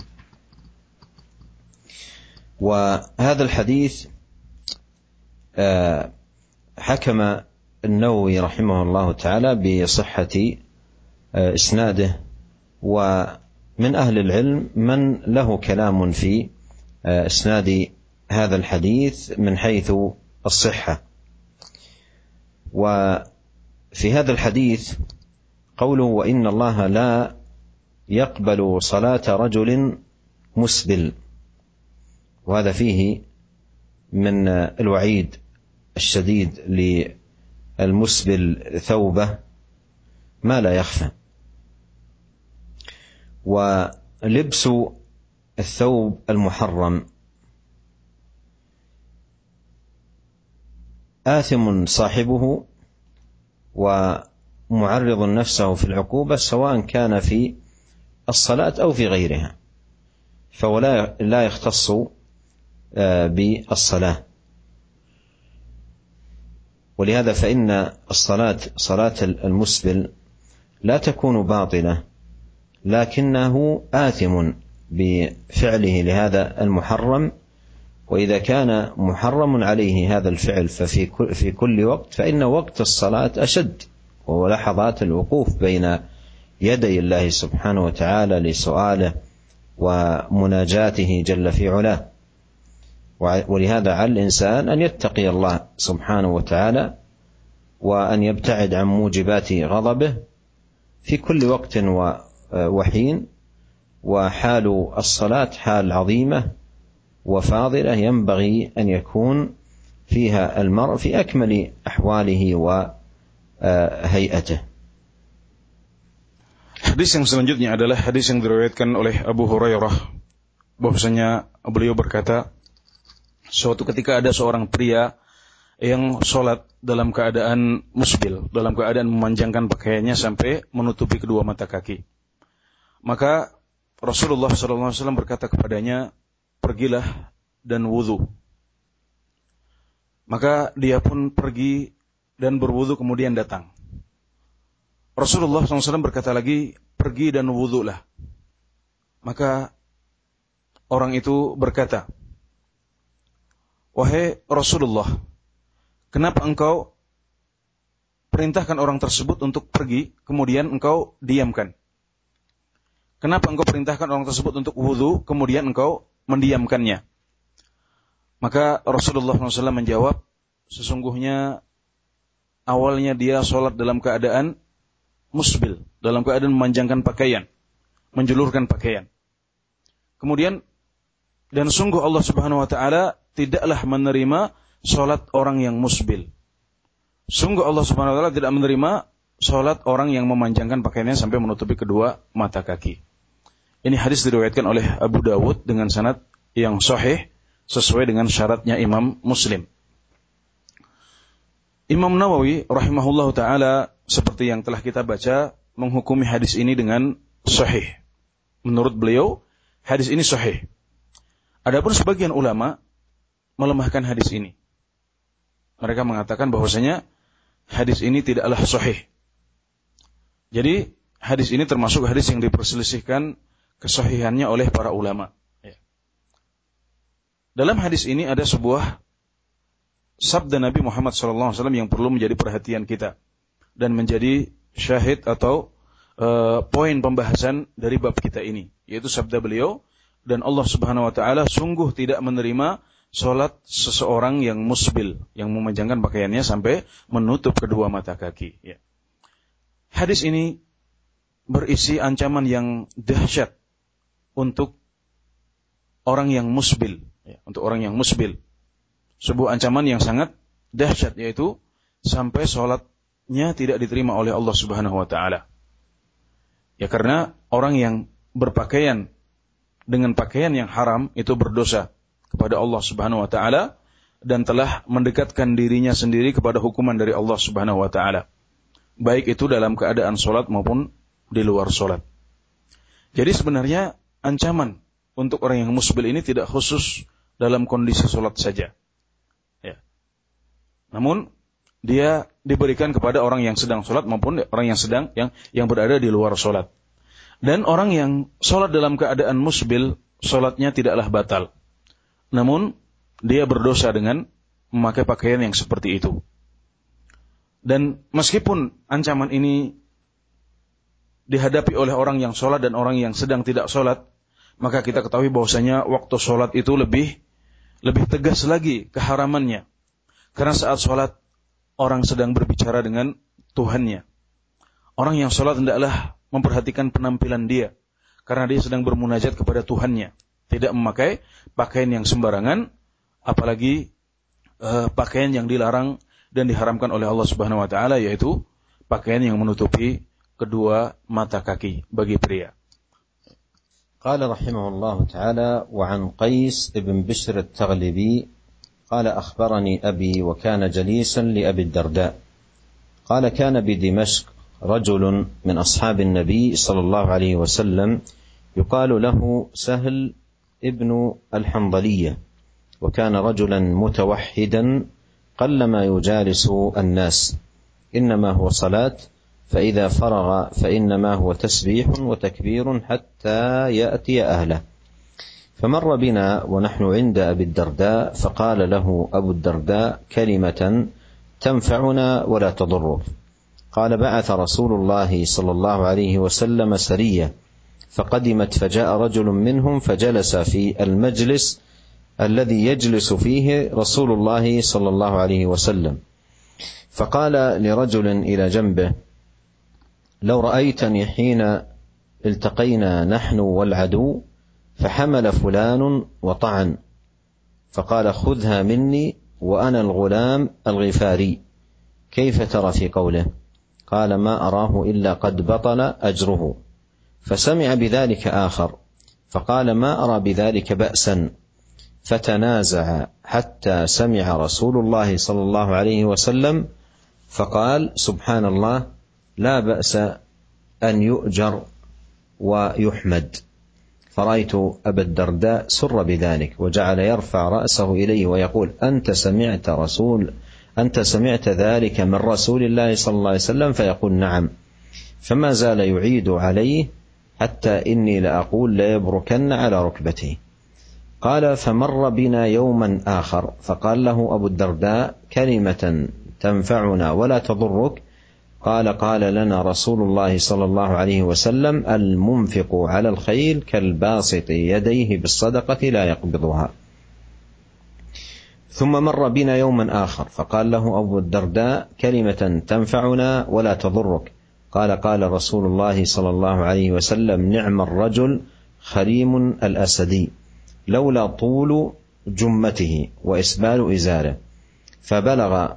وهذا 2.61 3.43
الحديث 3.43 4.07
آه 5.57 6.13
حكم 6.79 7.37
النووي 7.85 8.41
رحمه 8.41 8.83
الله 8.83 9.13
تعالى 9.13 9.83
بصحة 9.83 10.29
آه، 11.35 11.55
إسناده. 11.55 12.21
ومن 13.79 13.95
أهل 13.95 14.19
العلم 14.19 14.71
من 14.77 15.15
له 15.15 15.57
كلام 15.57 16.11
في 16.11 16.49
آه، 17.07 17.27
إسناد 17.27 17.89
هذا 18.29 18.57
الحديث 18.57 19.39
من 19.39 19.59
حيث 19.59 19.93
الصحة. 20.47 21.03
وفي 22.73 24.13
هذا 24.13 24.33
الحديث 24.33 24.95
قوله 25.77 26.05
وإن 26.05 26.47
الله 26.47 26.87
لا 26.87 27.37
يقبل 28.09 28.83
صلاة 28.83 29.23
رجل 29.29 29.99
مسبل. 30.57 31.13
وهذا 32.47 32.73
فيه 32.73 33.21
من 34.13 34.49
الوعيد 34.49 35.37
الشديد 35.97 36.61
للمسبل 37.79 38.63
ثوبه 38.81 39.39
ما 40.43 40.61
لا 40.61 40.73
يخفى. 40.75 41.11
ولبس 43.45 44.69
الثوب 45.59 46.21
المحرم. 46.31 47.07
آثم 51.27 51.87
صاحبه 51.87 52.65
ومعرض 53.75 55.23
نفسه 55.23 55.75
في 55.75 55.85
العقوبة 55.85 56.37
سواء 56.37 56.81
كان 56.81 57.21
في 57.21 57.55
الصلاة 58.29 58.75
أو 58.83 58.93
في 58.93 59.07
غيرها 59.07 59.57
فهو 60.51 60.79
لا 61.21 61.45
يختص 61.45 61.93
آه، 62.95 63.27
بالصلاة. 63.27 64.25
ولهذا 66.99 67.33
فإن 67.33 67.93
الصلاة 68.11 68.59
صلاة 68.77 69.15
المسبل 69.23 70.13
لا 70.83 70.99
تكون 70.99 71.43
باطلة. 71.47 72.03
لكنه 72.85 73.83
آثم 73.95 74.51
بفعله 74.91 76.03
لهذا 76.03 76.63
المحرم 76.63 77.33
وإذا 78.09 78.39
كان 78.39 78.91
محرم 78.97 79.65
عليه 79.65 80.17
هذا 80.17 80.29
الفعل 80.29 80.69
ففي 80.69 81.07
كل 81.07 81.35
في 81.35 81.53
كل 81.53 81.85
وقت 81.85 82.15
فإن 82.15 82.43
وقت 82.43 82.81
الصلاة 82.81 83.33
أشد 83.37 83.83
وهو 84.27 84.49
لحظات 84.49 85.03
الوقوف 85.03 85.57
بين 85.57 85.99
يدي 86.61 86.99
الله 86.99 87.29
سبحانه 87.29 87.85
وتعالى 87.85 88.41
لسؤاله 88.41 89.15
ومناجاته 89.79 91.23
جل 91.27 91.53
في 91.53 91.69
علاه. 91.69 92.07
ولهذا 93.49 93.93
على 93.93 94.13
الإنسان 94.13 94.69
أن 94.69 94.83
يتقي 94.83 95.29
الله 95.29 95.61
سبحانه 95.77 96.35
وتعالى 96.35 96.95
وأن 97.81 98.23
يبتعد 98.23 98.75
عن 98.75 98.87
موجبات 98.87 99.53
غضبه 99.53 100.15
في 101.03 101.17
كل 101.17 101.45
وقت 101.45 101.79
وحين 102.54 103.28
وحال 104.04 104.88
الصلاة 104.98 105.52
حال 105.52 105.92
عظيمة 105.92 106.52
وفاضلة 107.26 107.94
ينبغي 107.94 108.72
أن 108.78 108.90
يكون 108.90 109.56
فيها 110.08 110.62
المرء 110.62 110.96
في 110.96 111.20
أكمل 111.20 111.72
أحواله 111.88 112.56
وهيئته 112.56 114.60
Hadis 116.78 117.10
yang 117.18 117.26
selanjutnya 117.26 117.74
adalah 117.74 117.98
hadis 117.98 118.30
yang 118.30 118.38
diriwayatkan 118.40 118.94
oleh 118.94 119.26
Abu 119.26 119.50
Hurairah 119.50 120.14
bahwasanya 120.78 121.50
beliau 121.66 121.98
berkata 121.98 122.54
Suatu 123.48 123.88
ketika 123.88 124.20
ada 124.20 124.36
seorang 124.36 124.68
pria 124.68 125.16
yang 125.80 126.20
sholat 126.20 126.68
dalam 126.84 127.16
keadaan 127.16 127.88
musbil, 127.96 128.52
dalam 128.52 128.76
keadaan 128.76 129.08
memanjangkan 129.08 129.72
pakaiannya 129.72 130.20
sampai 130.20 130.68
menutupi 130.76 131.22
kedua 131.22 131.48
mata 131.48 131.64
kaki. 131.64 132.04
Maka 133.03 133.51
Rasulullah 133.99 134.51
SAW 134.51 135.19
berkata 135.19 135.51
kepadanya, 135.51 136.15
pergilah 136.63 137.05
dan 137.67 137.87
wudhu. 137.91 138.31
Maka 140.27 140.71
dia 140.79 141.03
pun 141.03 141.35
pergi 141.35 141.91
dan 142.39 142.63
berwudhu 142.63 142.95
kemudian 142.95 143.35
datang. 143.35 143.75
Rasulullah 145.19 145.67
SAW 145.67 146.03
berkata 146.03 146.31
lagi, 146.31 146.79
pergi 146.95 147.35
dan 147.35 147.51
wudhulah. 147.51 147.99
Maka 149.23 149.75
orang 150.87 151.15
itu 151.19 151.59
berkata, 151.59 152.07
Wahai 153.93 154.41
Rasulullah, 154.49 155.05
kenapa 156.09 156.49
engkau 156.49 156.97
perintahkan 158.33 158.81
orang 158.81 158.97
tersebut 158.97 159.37
untuk 159.45 159.69
pergi, 159.69 160.17
kemudian 160.25 160.73
engkau 160.73 161.21
diamkan? 161.21 161.77
Kenapa 163.23 163.55
engkau 163.55 163.63
perintahkan 163.63 164.11
orang 164.11 164.27
tersebut 164.27 164.51
untuk 164.59 164.75
wudhu, 164.75 165.23
kemudian 165.23 165.63
engkau 165.71 166.11
mendiamkannya? 166.27 167.07
Maka 168.43 168.83
Rasulullah 168.83 169.39
SAW 169.39 169.71
menjawab, 169.71 170.19
sesungguhnya 170.67 171.63
awalnya 172.67 173.15
dia 173.15 173.39
sholat 173.47 173.79
dalam 173.79 174.03
keadaan 174.03 174.59
musbil, 175.31 175.87
dalam 176.03 176.27
keadaan 176.27 176.51
memanjangkan 176.51 177.07
pakaian, 177.07 177.47
menjulurkan 178.11 178.67
pakaian. 178.67 179.07
Kemudian 180.19 180.67
dan 181.55 181.71
sungguh 181.71 182.03
Allah 182.03 182.27
Subhanahu 182.27 182.59
wa 182.59 182.67
taala 182.67 183.23
tidaklah 183.39 183.87
menerima 183.87 184.51
sholat 184.83 185.31
orang 185.31 185.63
yang 185.63 185.79
musbil. 185.79 186.27
Sungguh 187.31 187.63
Allah 187.63 187.87
Subhanahu 187.87 188.19
wa 188.19 188.19
taala 188.19 188.35
tidak 188.35 188.51
menerima 188.51 189.07
sholat 189.39 189.87
orang 189.87 190.11
yang 190.11 190.27
memanjangkan 190.27 190.83
pakaiannya 190.83 191.15
sampai 191.15 191.39
menutupi 191.39 191.79
kedua 191.79 192.19
mata 192.35 192.67
kaki. 192.67 193.12
Ini 193.83 193.99
hadis 193.99 194.23
diriwayatkan 194.23 194.63
oleh 194.63 194.87
Abu 195.03 195.27
Dawud 195.27 195.67
dengan 195.67 195.91
sanad 195.91 196.23
yang 196.55 196.79
sahih 196.79 197.27
sesuai 197.67 198.07
dengan 198.07 198.31
syaratnya 198.31 198.79
Imam 198.79 199.19
Muslim. 199.27 199.67
Imam 201.91 202.15
Nawawi 202.15 202.63
rahimahullah 202.71 203.29
taala 203.35 203.73
seperti 204.07 204.55
yang 204.55 204.63
telah 204.63 204.79
kita 204.79 205.03
baca 205.03 205.59
menghukumi 205.75 206.23
hadis 206.23 206.55
ini 206.55 206.79
dengan 206.79 207.19
sahih. 207.43 207.99
Menurut 208.63 208.95
beliau, 208.95 209.43
hadis 209.83 210.15
ini 210.15 210.23
sahih. 210.23 210.63
Adapun 211.67 211.91
sebagian 211.91 212.31
ulama 212.31 212.79
melemahkan 213.59 214.07
hadis 214.07 214.31
ini. 214.31 214.55
Mereka 215.83 216.07
mengatakan 216.07 216.55
bahwasanya 216.55 217.03
hadis 217.67 217.99
ini 218.07 218.23
tidaklah 218.23 218.63
sahih. 218.63 219.03
Jadi 220.55 220.95
hadis 221.19 221.51
ini 221.51 221.67
termasuk 221.67 222.07
hadis 222.07 222.31
yang 222.31 222.39
diperselisihkan 222.39 223.35
kesahihannya 223.83 224.47
oleh 224.47 224.71
para 224.71 224.95
ulama. 224.95 225.35
Ya. 225.67 225.75
Dalam 227.59 227.83
hadis 227.83 228.07
ini 228.07 228.31
ada 228.31 228.47
sebuah 228.47 229.03
sabda 230.23 230.63
Nabi 230.63 230.87
Muhammad 230.87 231.19
SAW 231.19 231.51
yang 231.75 231.91
perlu 231.91 232.15
menjadi 232.15 232.39
perhatian 232.39 232.87
kita 232.87 233.19
dan 233.75 233.99
menjadi 233.99 234.55
syahid 234.79 235.27
atau 235.27 235.75
uh, 236.23 236.63
poin 236.63 236.95
pembahasan 237.03 237.67
dari 237.75 237.99
bab 237.99 238.15
kita 238.15 238.39
ini, 238.39 238.71
yaitu 238.87 239.11
sabda 239.11 239.43
beliau 239.43 239.83
dan 240.23 240.47
Allah 240.47 240.63
Subhanahu 240.63 241.11
Wa 241.11 241.15
Taala 241.19 241.43
sungguh 241.51 241.91
tidak 241.91 242.23
menerima 242.23 242.79
sholat 243.11 243.59
seseorang 243.67 244.47
yang 244.47 244.63
musbil, 244.63 245.19
yang 245.35 245.51
memanjangkan 245.51 245.99
pakaiannya 246.01 246.47
sampai 246.47 246.87
menutup 247.11 247.59
kedua 247.59 247.91
mata 247.91 248.15
kaki. 248.15 248.63
Ya. 248.63 248.79
Hadis 249.91 250.23
ini 250.23 250.63
berisi 251.51 251.99
ancaman 251.99 252.47
yang 252.47 252.87
dahsyat 252.97 253.59
untuk 254.33 254.79
orang 256.09 256.33
yang 256.33 256.51
musbil, 256.51 257.05
ya, 257.23 257.39
untuk 257.47 257.63
orang 257.63 257.85
yang 257.85 257.95
musbil. 257.95 258.41
Sebuah 259.23 259.55
ancaman 259.55 259.87
yang 259.87 260.03
sangat 260.03 260.35
dahsyat 260.75 261.15
yaitu 261.15 261.61
sampai 262.03 262.49
sholatnya 262.51 263.55
tidak 263.55 263.79
diterima 263.79 264.19
oleh 264.19 264.35
Allah 264.35 264.55
Subhanahu 264.57 264.99
Wa 264.99 265.07
Taala. 265.07 265.47
Ya 266.81 266.91
karena 266.91 267.37
orang 267.53 267.79
yang 267.79 267.95
berpakaian 268.35 269.13
dengan 269.87 270.19
pakaian 270.19 270.51
yang 270.51 270.67
haram 270.67 271.15
itu 271.15 271.39
berdosa 271.39 271.95
kepada 272.33 272.59
Allah 272.59 272.83
Subhanahu 272.83 273.23
Wa 273.23 273.31
Taala 273.31 273.63
dan 274.23 274.43
telah 274.43 274.83
mendekatkan 274.91 275.55
dirinya 275.55 275.95
sendiri 275.95 276.35
kepada 276.35 276.59
hukuman 276.59 276.99
dari 276.99 277.15
Allah 277.15 277.39
Subhanahu 277.39 277.87
Wa 277.87 277.91
Taala 277.93 278.23
baik 278.99 279.29
itu 279.31 279.49
dalam 279.49 279.79
keadaan 279.79 280.15
sholat 280.15 280.47
maupun 280.53 280.93
di 281.33 281.43
luar 281.43 281.73
sholat. 281.73 282.05
Jadi 283.13 283.33
sebenarnya 283.33 283.97
ancaman 284.23 284.79
untuk 285.19 285.43
orang 285.45 285.67
yang 285.67 285.71
musbil 285.75 286.07
ini 286.09 286.25
tidak 286.25 286.49
khusus 286.49 287.05
dalam 287.37 287.67
kondisi 287.69 288.07
sholat 288.09 288.39
saja. 288.39 288.73
Ya. 289.61 289.77
Namun 290.95 291.29
dia 291.83 292.31
diberikan 292.47 292.95
kepada 292.95 293.21
orang 293.21 293.43
yang 293.43 293.59
sedang 293.59 293.83
sholat 293.83 294.07
maupun 294.07 294.39
orang 294.39 294.67
yang 294.71 294.79
sedang 294.79 295.11
yang 295.19 295.35
yang 295.51 295.67
berada 295.67 295.99
di 295.99 296.09
luar 296.09 296.39
sholat. 296.39 296.71
Dan 297.43 297.67
orang 297.67 297.91
yang 297.91 298.31
sholat 298.39 298.71
dalam 298.71 298.95
keadaan 298.95 299.35
musbil, 299.35 299.99
sholatnya 300.23 300.71
tidaklah 300.71 301.11
batal. 301.11 301.43
Namun 302.31 302.79
dia 303.19 303.51
berdosa 303.51 303.91
dengan 303.91 304.31
memakai 304.71 305.03
pakaian 305.03 305.43
yang 305.43 305.51
seperti 305.51 305.99
itu. 305.99 306.23
Dan 307.63 308.03
meskipun 308.15 308.75
ancaman 308.87 309.35
ini 309.35 309.75
dihadapi 311.27 311.75
oleh 311.75 311.95
orang 311.95 312.23
yang 312.23 312.35
sholat 312.35 312.63
dan 312.63 312.79
orang 312.79 312.99
yang 312.99 313.15
sedang 313.15 313.43
tidak 313.43 313.67
sholat, 313.67 314.07
maka 314.63 314.87
kita 314.87 315.03
ketahui 315.03 315.27
bahwasanya 315.27 315.83
waktu 315.83 316.17
sholat 316.23 316.55
itu 316.55 316.79
lebih 316.79 317.19
lebih 317.83 318.07
tegas 318.07 318.47
lagi 318.47 318.87
keharamannya. 318.95 319.67
Karena 320.39 320.55
saat 320.55 320.79
sholat 320.79 321.19
orang 321.75 322.07
sedang 322.07 322.31
berbicara 322.31 322.79
dengan 322.81 323.19
Tuhannya. 323.59 324.07
Orang 324.95 325.19
yang 325.19 325.35
sholat 325.35 325.59
hendaklah 325.59 326.15
memperhatikan 326.31 326.95
penampilan 326.95 327.51
dia. 327.51 327.75
Karena 328.23 328.47
dia 328.47 328.63
sedang 328.63 328.87
bermunajat 328.87 329.35
kepada 329.35 329.67
Tuhannya. 329.67 330.15
Tidak 330.47 330.71
memakai 330.71 331.19
pakaian 331.59 331.91
yang 331.91 332.07
sembarangan, 332.07 332.71
apalagi 333.19 333.91
uh, 334.63 334.87
pakaian 334.95 335.35
yang 335.35 335.51
dilarang 335.51 335.99
dan 336.31 336.47
diharamkan 336.47 336.95
oleh 336.95 337.11
Allah 337.11 337.27
Subhanahu 337.27 337.67
wa 337.67 337.69
taala 337.69 337.99
yaitu 337.99 338.47
pakaian 338.87 339.21
yang 339.21 339.37
menutupi 339.43 340.07
kedua 340.39 340.95
mata 341.11 341.43
kaki 341.43 341.83
bagi 341.91 342.17
pria. 342.17 342.55
قال 344.05 344.31
رحمه 344.31 344.69
الله 344.69 345.05
تعالى 345.05 345.67
وعن 345.73 346.09
قيس 346.09 346.73
بن 346.75 347.03
بشر 347.03 347.39
التغلبي 347.39 348.29
قال 348.91 349.07
أخبرني 349.07 349.89
أبي 349.89 350.23
وكان 350.23 350.71
جليسا 350.71 351.23
لأبي 351.23 351.63
الدرداء. 351.63 352.19
قال 353.07 353.29
كان 353.29 353.61
بدمشق 353.61 354.33
رجل 354.63 355.27
من 355.45 355.59
أصحاب 355.59 356.01
النبي 356.01 356.57
صلى 356.57 356.81
الله 356.81 357.05
عليه 357.07 357.37
وسلم 357.37 358.01
يقال 358.57 359.03
له 359.03 359.47
سهل 359.55 360.13
ابن 360.65 361.15
الحنظلية 361.35 362.19
وكان 362.81 363.17
رجلا 363.17 363.61
متوحدا 363.61 364.85
قلما 365.39 365.85
يجالس 365.85 366.49
الناس 366.77 367.37
إنما 367.97 368.31
هو 368.31 368.49
صلاة 368.49 368.97
فإذا 369.53 369.89
فرغ 369.89 370.49
فإنما 370.49 371.15
هو 371.15 371.33
تسبيح 371.33 371.89
وتكبير 372.01 372.81
حتى 372.81 373.73
يأتي 373.77 374.25
أهله. 374.25 374.61
فمر 375.57 375.97
بنا 375.97 376.45
ونحن 376.45 376.85
عند 376.85 377.19
أبي 377.19 377.45
الدرداء 377.45 378.13
فقال 378.13 378.71
له 378.71 379.09
أبو 379.13 379.31
الدرداء 379.31 380.01
كلمة 380.13 380.87
تنفعنا 381.41 382.25
ولا 382.25 382.51
تضرك 382.51 383.01
قال 383.73 383.97
بعث 383.97 384.31
رسول 384.31 384.73
الله 384.73 385.25
صلى 385.25 385.51
الله 385.51 385.87
عليه 385.87 386.19
وسلم 386.19 386.77
سرية 386.77 387.33
فقدمت 387.91 388.59
فجاء 388.59 388.97
رجل 388.97 389.25
منهم 389.25 389.81
فجلس 389.81 390.37
في 390.37 390.83
المجلس 390.83 391.61
الذي 392.21 392.67
يجلس 392.67 393.13
فيه 393.13 393.71
رسول 393.75 394.13
الله 394.13 394.61
صلى 394.61 394.89
الله 394.89 395.17
عليه 395.17 395.47
وسلم. 395.47 395.99
فقال 396.91 397.33
لرجل 397.63 398.07
إلى 398.07 398.49
جنبه 398.49 398.93
لو 400.23 400.41
رأيتني 400.41 401.07
حين 401.07 401.61
التقينا 402.27 403.05
نحن 403.05 403.41
والعدو 403.41 404.23
فحمل 404.75 405.33
فلان 405.33 406.05
وطعن 406.23 406.77
فقال 407.73 408.15
خذها 408.15 408.63
مني 408.63 409.17
وأنا 409.41 409.81
الغلام 409.81 410.51
الغفاري. 410.67 411.41
كيف 412.11 412.53
ترى 412.53 412.73
في 412.73 412.89
قوله؟ 412.89 413.27
قال 413.87 414.15
ما 414.15 414.49
أراه 414.49 414.83
إلا 414.83 415.13
قد 415.13 415.47
بطل 415.47 415.81
أجره. 415.81 416.55
فسمع 417.21 417.75
بذلك 417.75 418.29
آخر 418.29 418.75
فقال 419.31 419.73
ما 419.73 420.05
أرى 420.05 420.21
بذلك 420.21 420.73
بأسا. 420.73 421.31
فتنازع 422.03 423.07
حتى 423.25 423.87
سمع 423.87 424.37
رسول 424.37 424.79
الله 424.79 425.17
صلى 425.17 425.43
الله 425.43 425.75
عليه 425.75 426.05
وسلم 426.05 426.69
فقال 427.29 427.93
سبحان 427.95 428.45
الله 428.45 428.87
لا 429.37 429.61
بأس 429.61 429.97
أن 430.83 431.03
يؤجر 431.03 431.63
ويحمد. 432.41 433.37
فرأيت 434.11 434.55
أبا 434.87 435.03
الدرداء 435.03 435.65
سر 435.69 436.03
بذلك 436.03 436.55
وجعل 436.59 436.99
يرفع 436.99 437.49
رأسه 437.49 437.93
إليه 437.93 438.27
ويقول 438.27 438.71
أنت 438.83 439.11
سمعت 439.11 439.69
رسول 439.69 440.33
أنت 440.79 441.01
سمعت 441.01 441.49
ذلك 441.49 442.01
من 442.01 442.15
رسول 442.15 442.63
الله 442.63 442.95
صلى 442.95 443.15
الله 443.15 443.29
عليه 443.29 443.39
وسلم؟ 443.39 443.73
فيقول 443.73 444.13
نعم. 444.13 444.51
فما 445.21 445.53
زال 445.53 445.81
يعيد 445.81 446.29
عليه 446.29 446.87
حتى 447.41 447.93
إني 447.93 448.21
لأقول 448.21 448.71
ليبركن 448.75 449.53
على 449.53 449.85
ركبته 449.85 450.37
قال 451.21 451.57
فمر 451.57 452.09
بنا 452.09 452.47
يوما 452.47 453.01
آخر 453.07 453.53
فقال 453.63 454.05
له 454.05 454.35
أبو 454.35 454.47
الدرداء 454.47 455.15
كلمة 455.33 456.09
تنفعنا 456.41 457.13
ولا 457.13 457.39
تضرك 457.39 458.03
قال 458.65 458.89
قال 458.89 459.21
لنا 459.21 459.63
رسول 459.63 460.03
الله 460.03 460.39
صلى 460.39 460.65
الله 460.65 460.89
عليه 460.89 461.23
وسلم 461.23 461.87
المنفق 461.87 462.75
على 462.75 463.09
الخيل 463.09 463.61
كالباسط 463.61 464.51
يديه 464.51 465.19
بالصدقة 465.19 465.89
لا 465.89 466.05
يقبضها. 466.05 466.71
ثم 468.71 468.91
مر 468.91 469.29
بنا 469.29 469.57
يوما 469.57 470.05
آخر 470.05 470.29
فقال 470.29 470.71
له 470.71 470.99
أبو 470.99 471.19
الدرداء 471.19 471.89
كلمة 472.01 472.63
تنفعنا 472.67 473.47
ولا 473.49 473.75
تضرك. 473.75 474.33
قال 474.73 474.91
قال 474.91 475.33
رسول 475.33 475.67
الله 475.67 476.05
صلى 476.05 476.31
الله 476.31 476.57
عليه 476.65 476.93
وسلم 476.93 477.53
نعم 477.53 477.81
الرجل 477.81 478.41
خريم 478.81 479.49
الأسدي 479.49 480.31
لولا 480.89 481.27
طول 481.27 481.93
جمته 482.27 483.09
وإسبال 483.25 483.93
إزاره. 483.93 484.37
فبلغ 485.03 485.69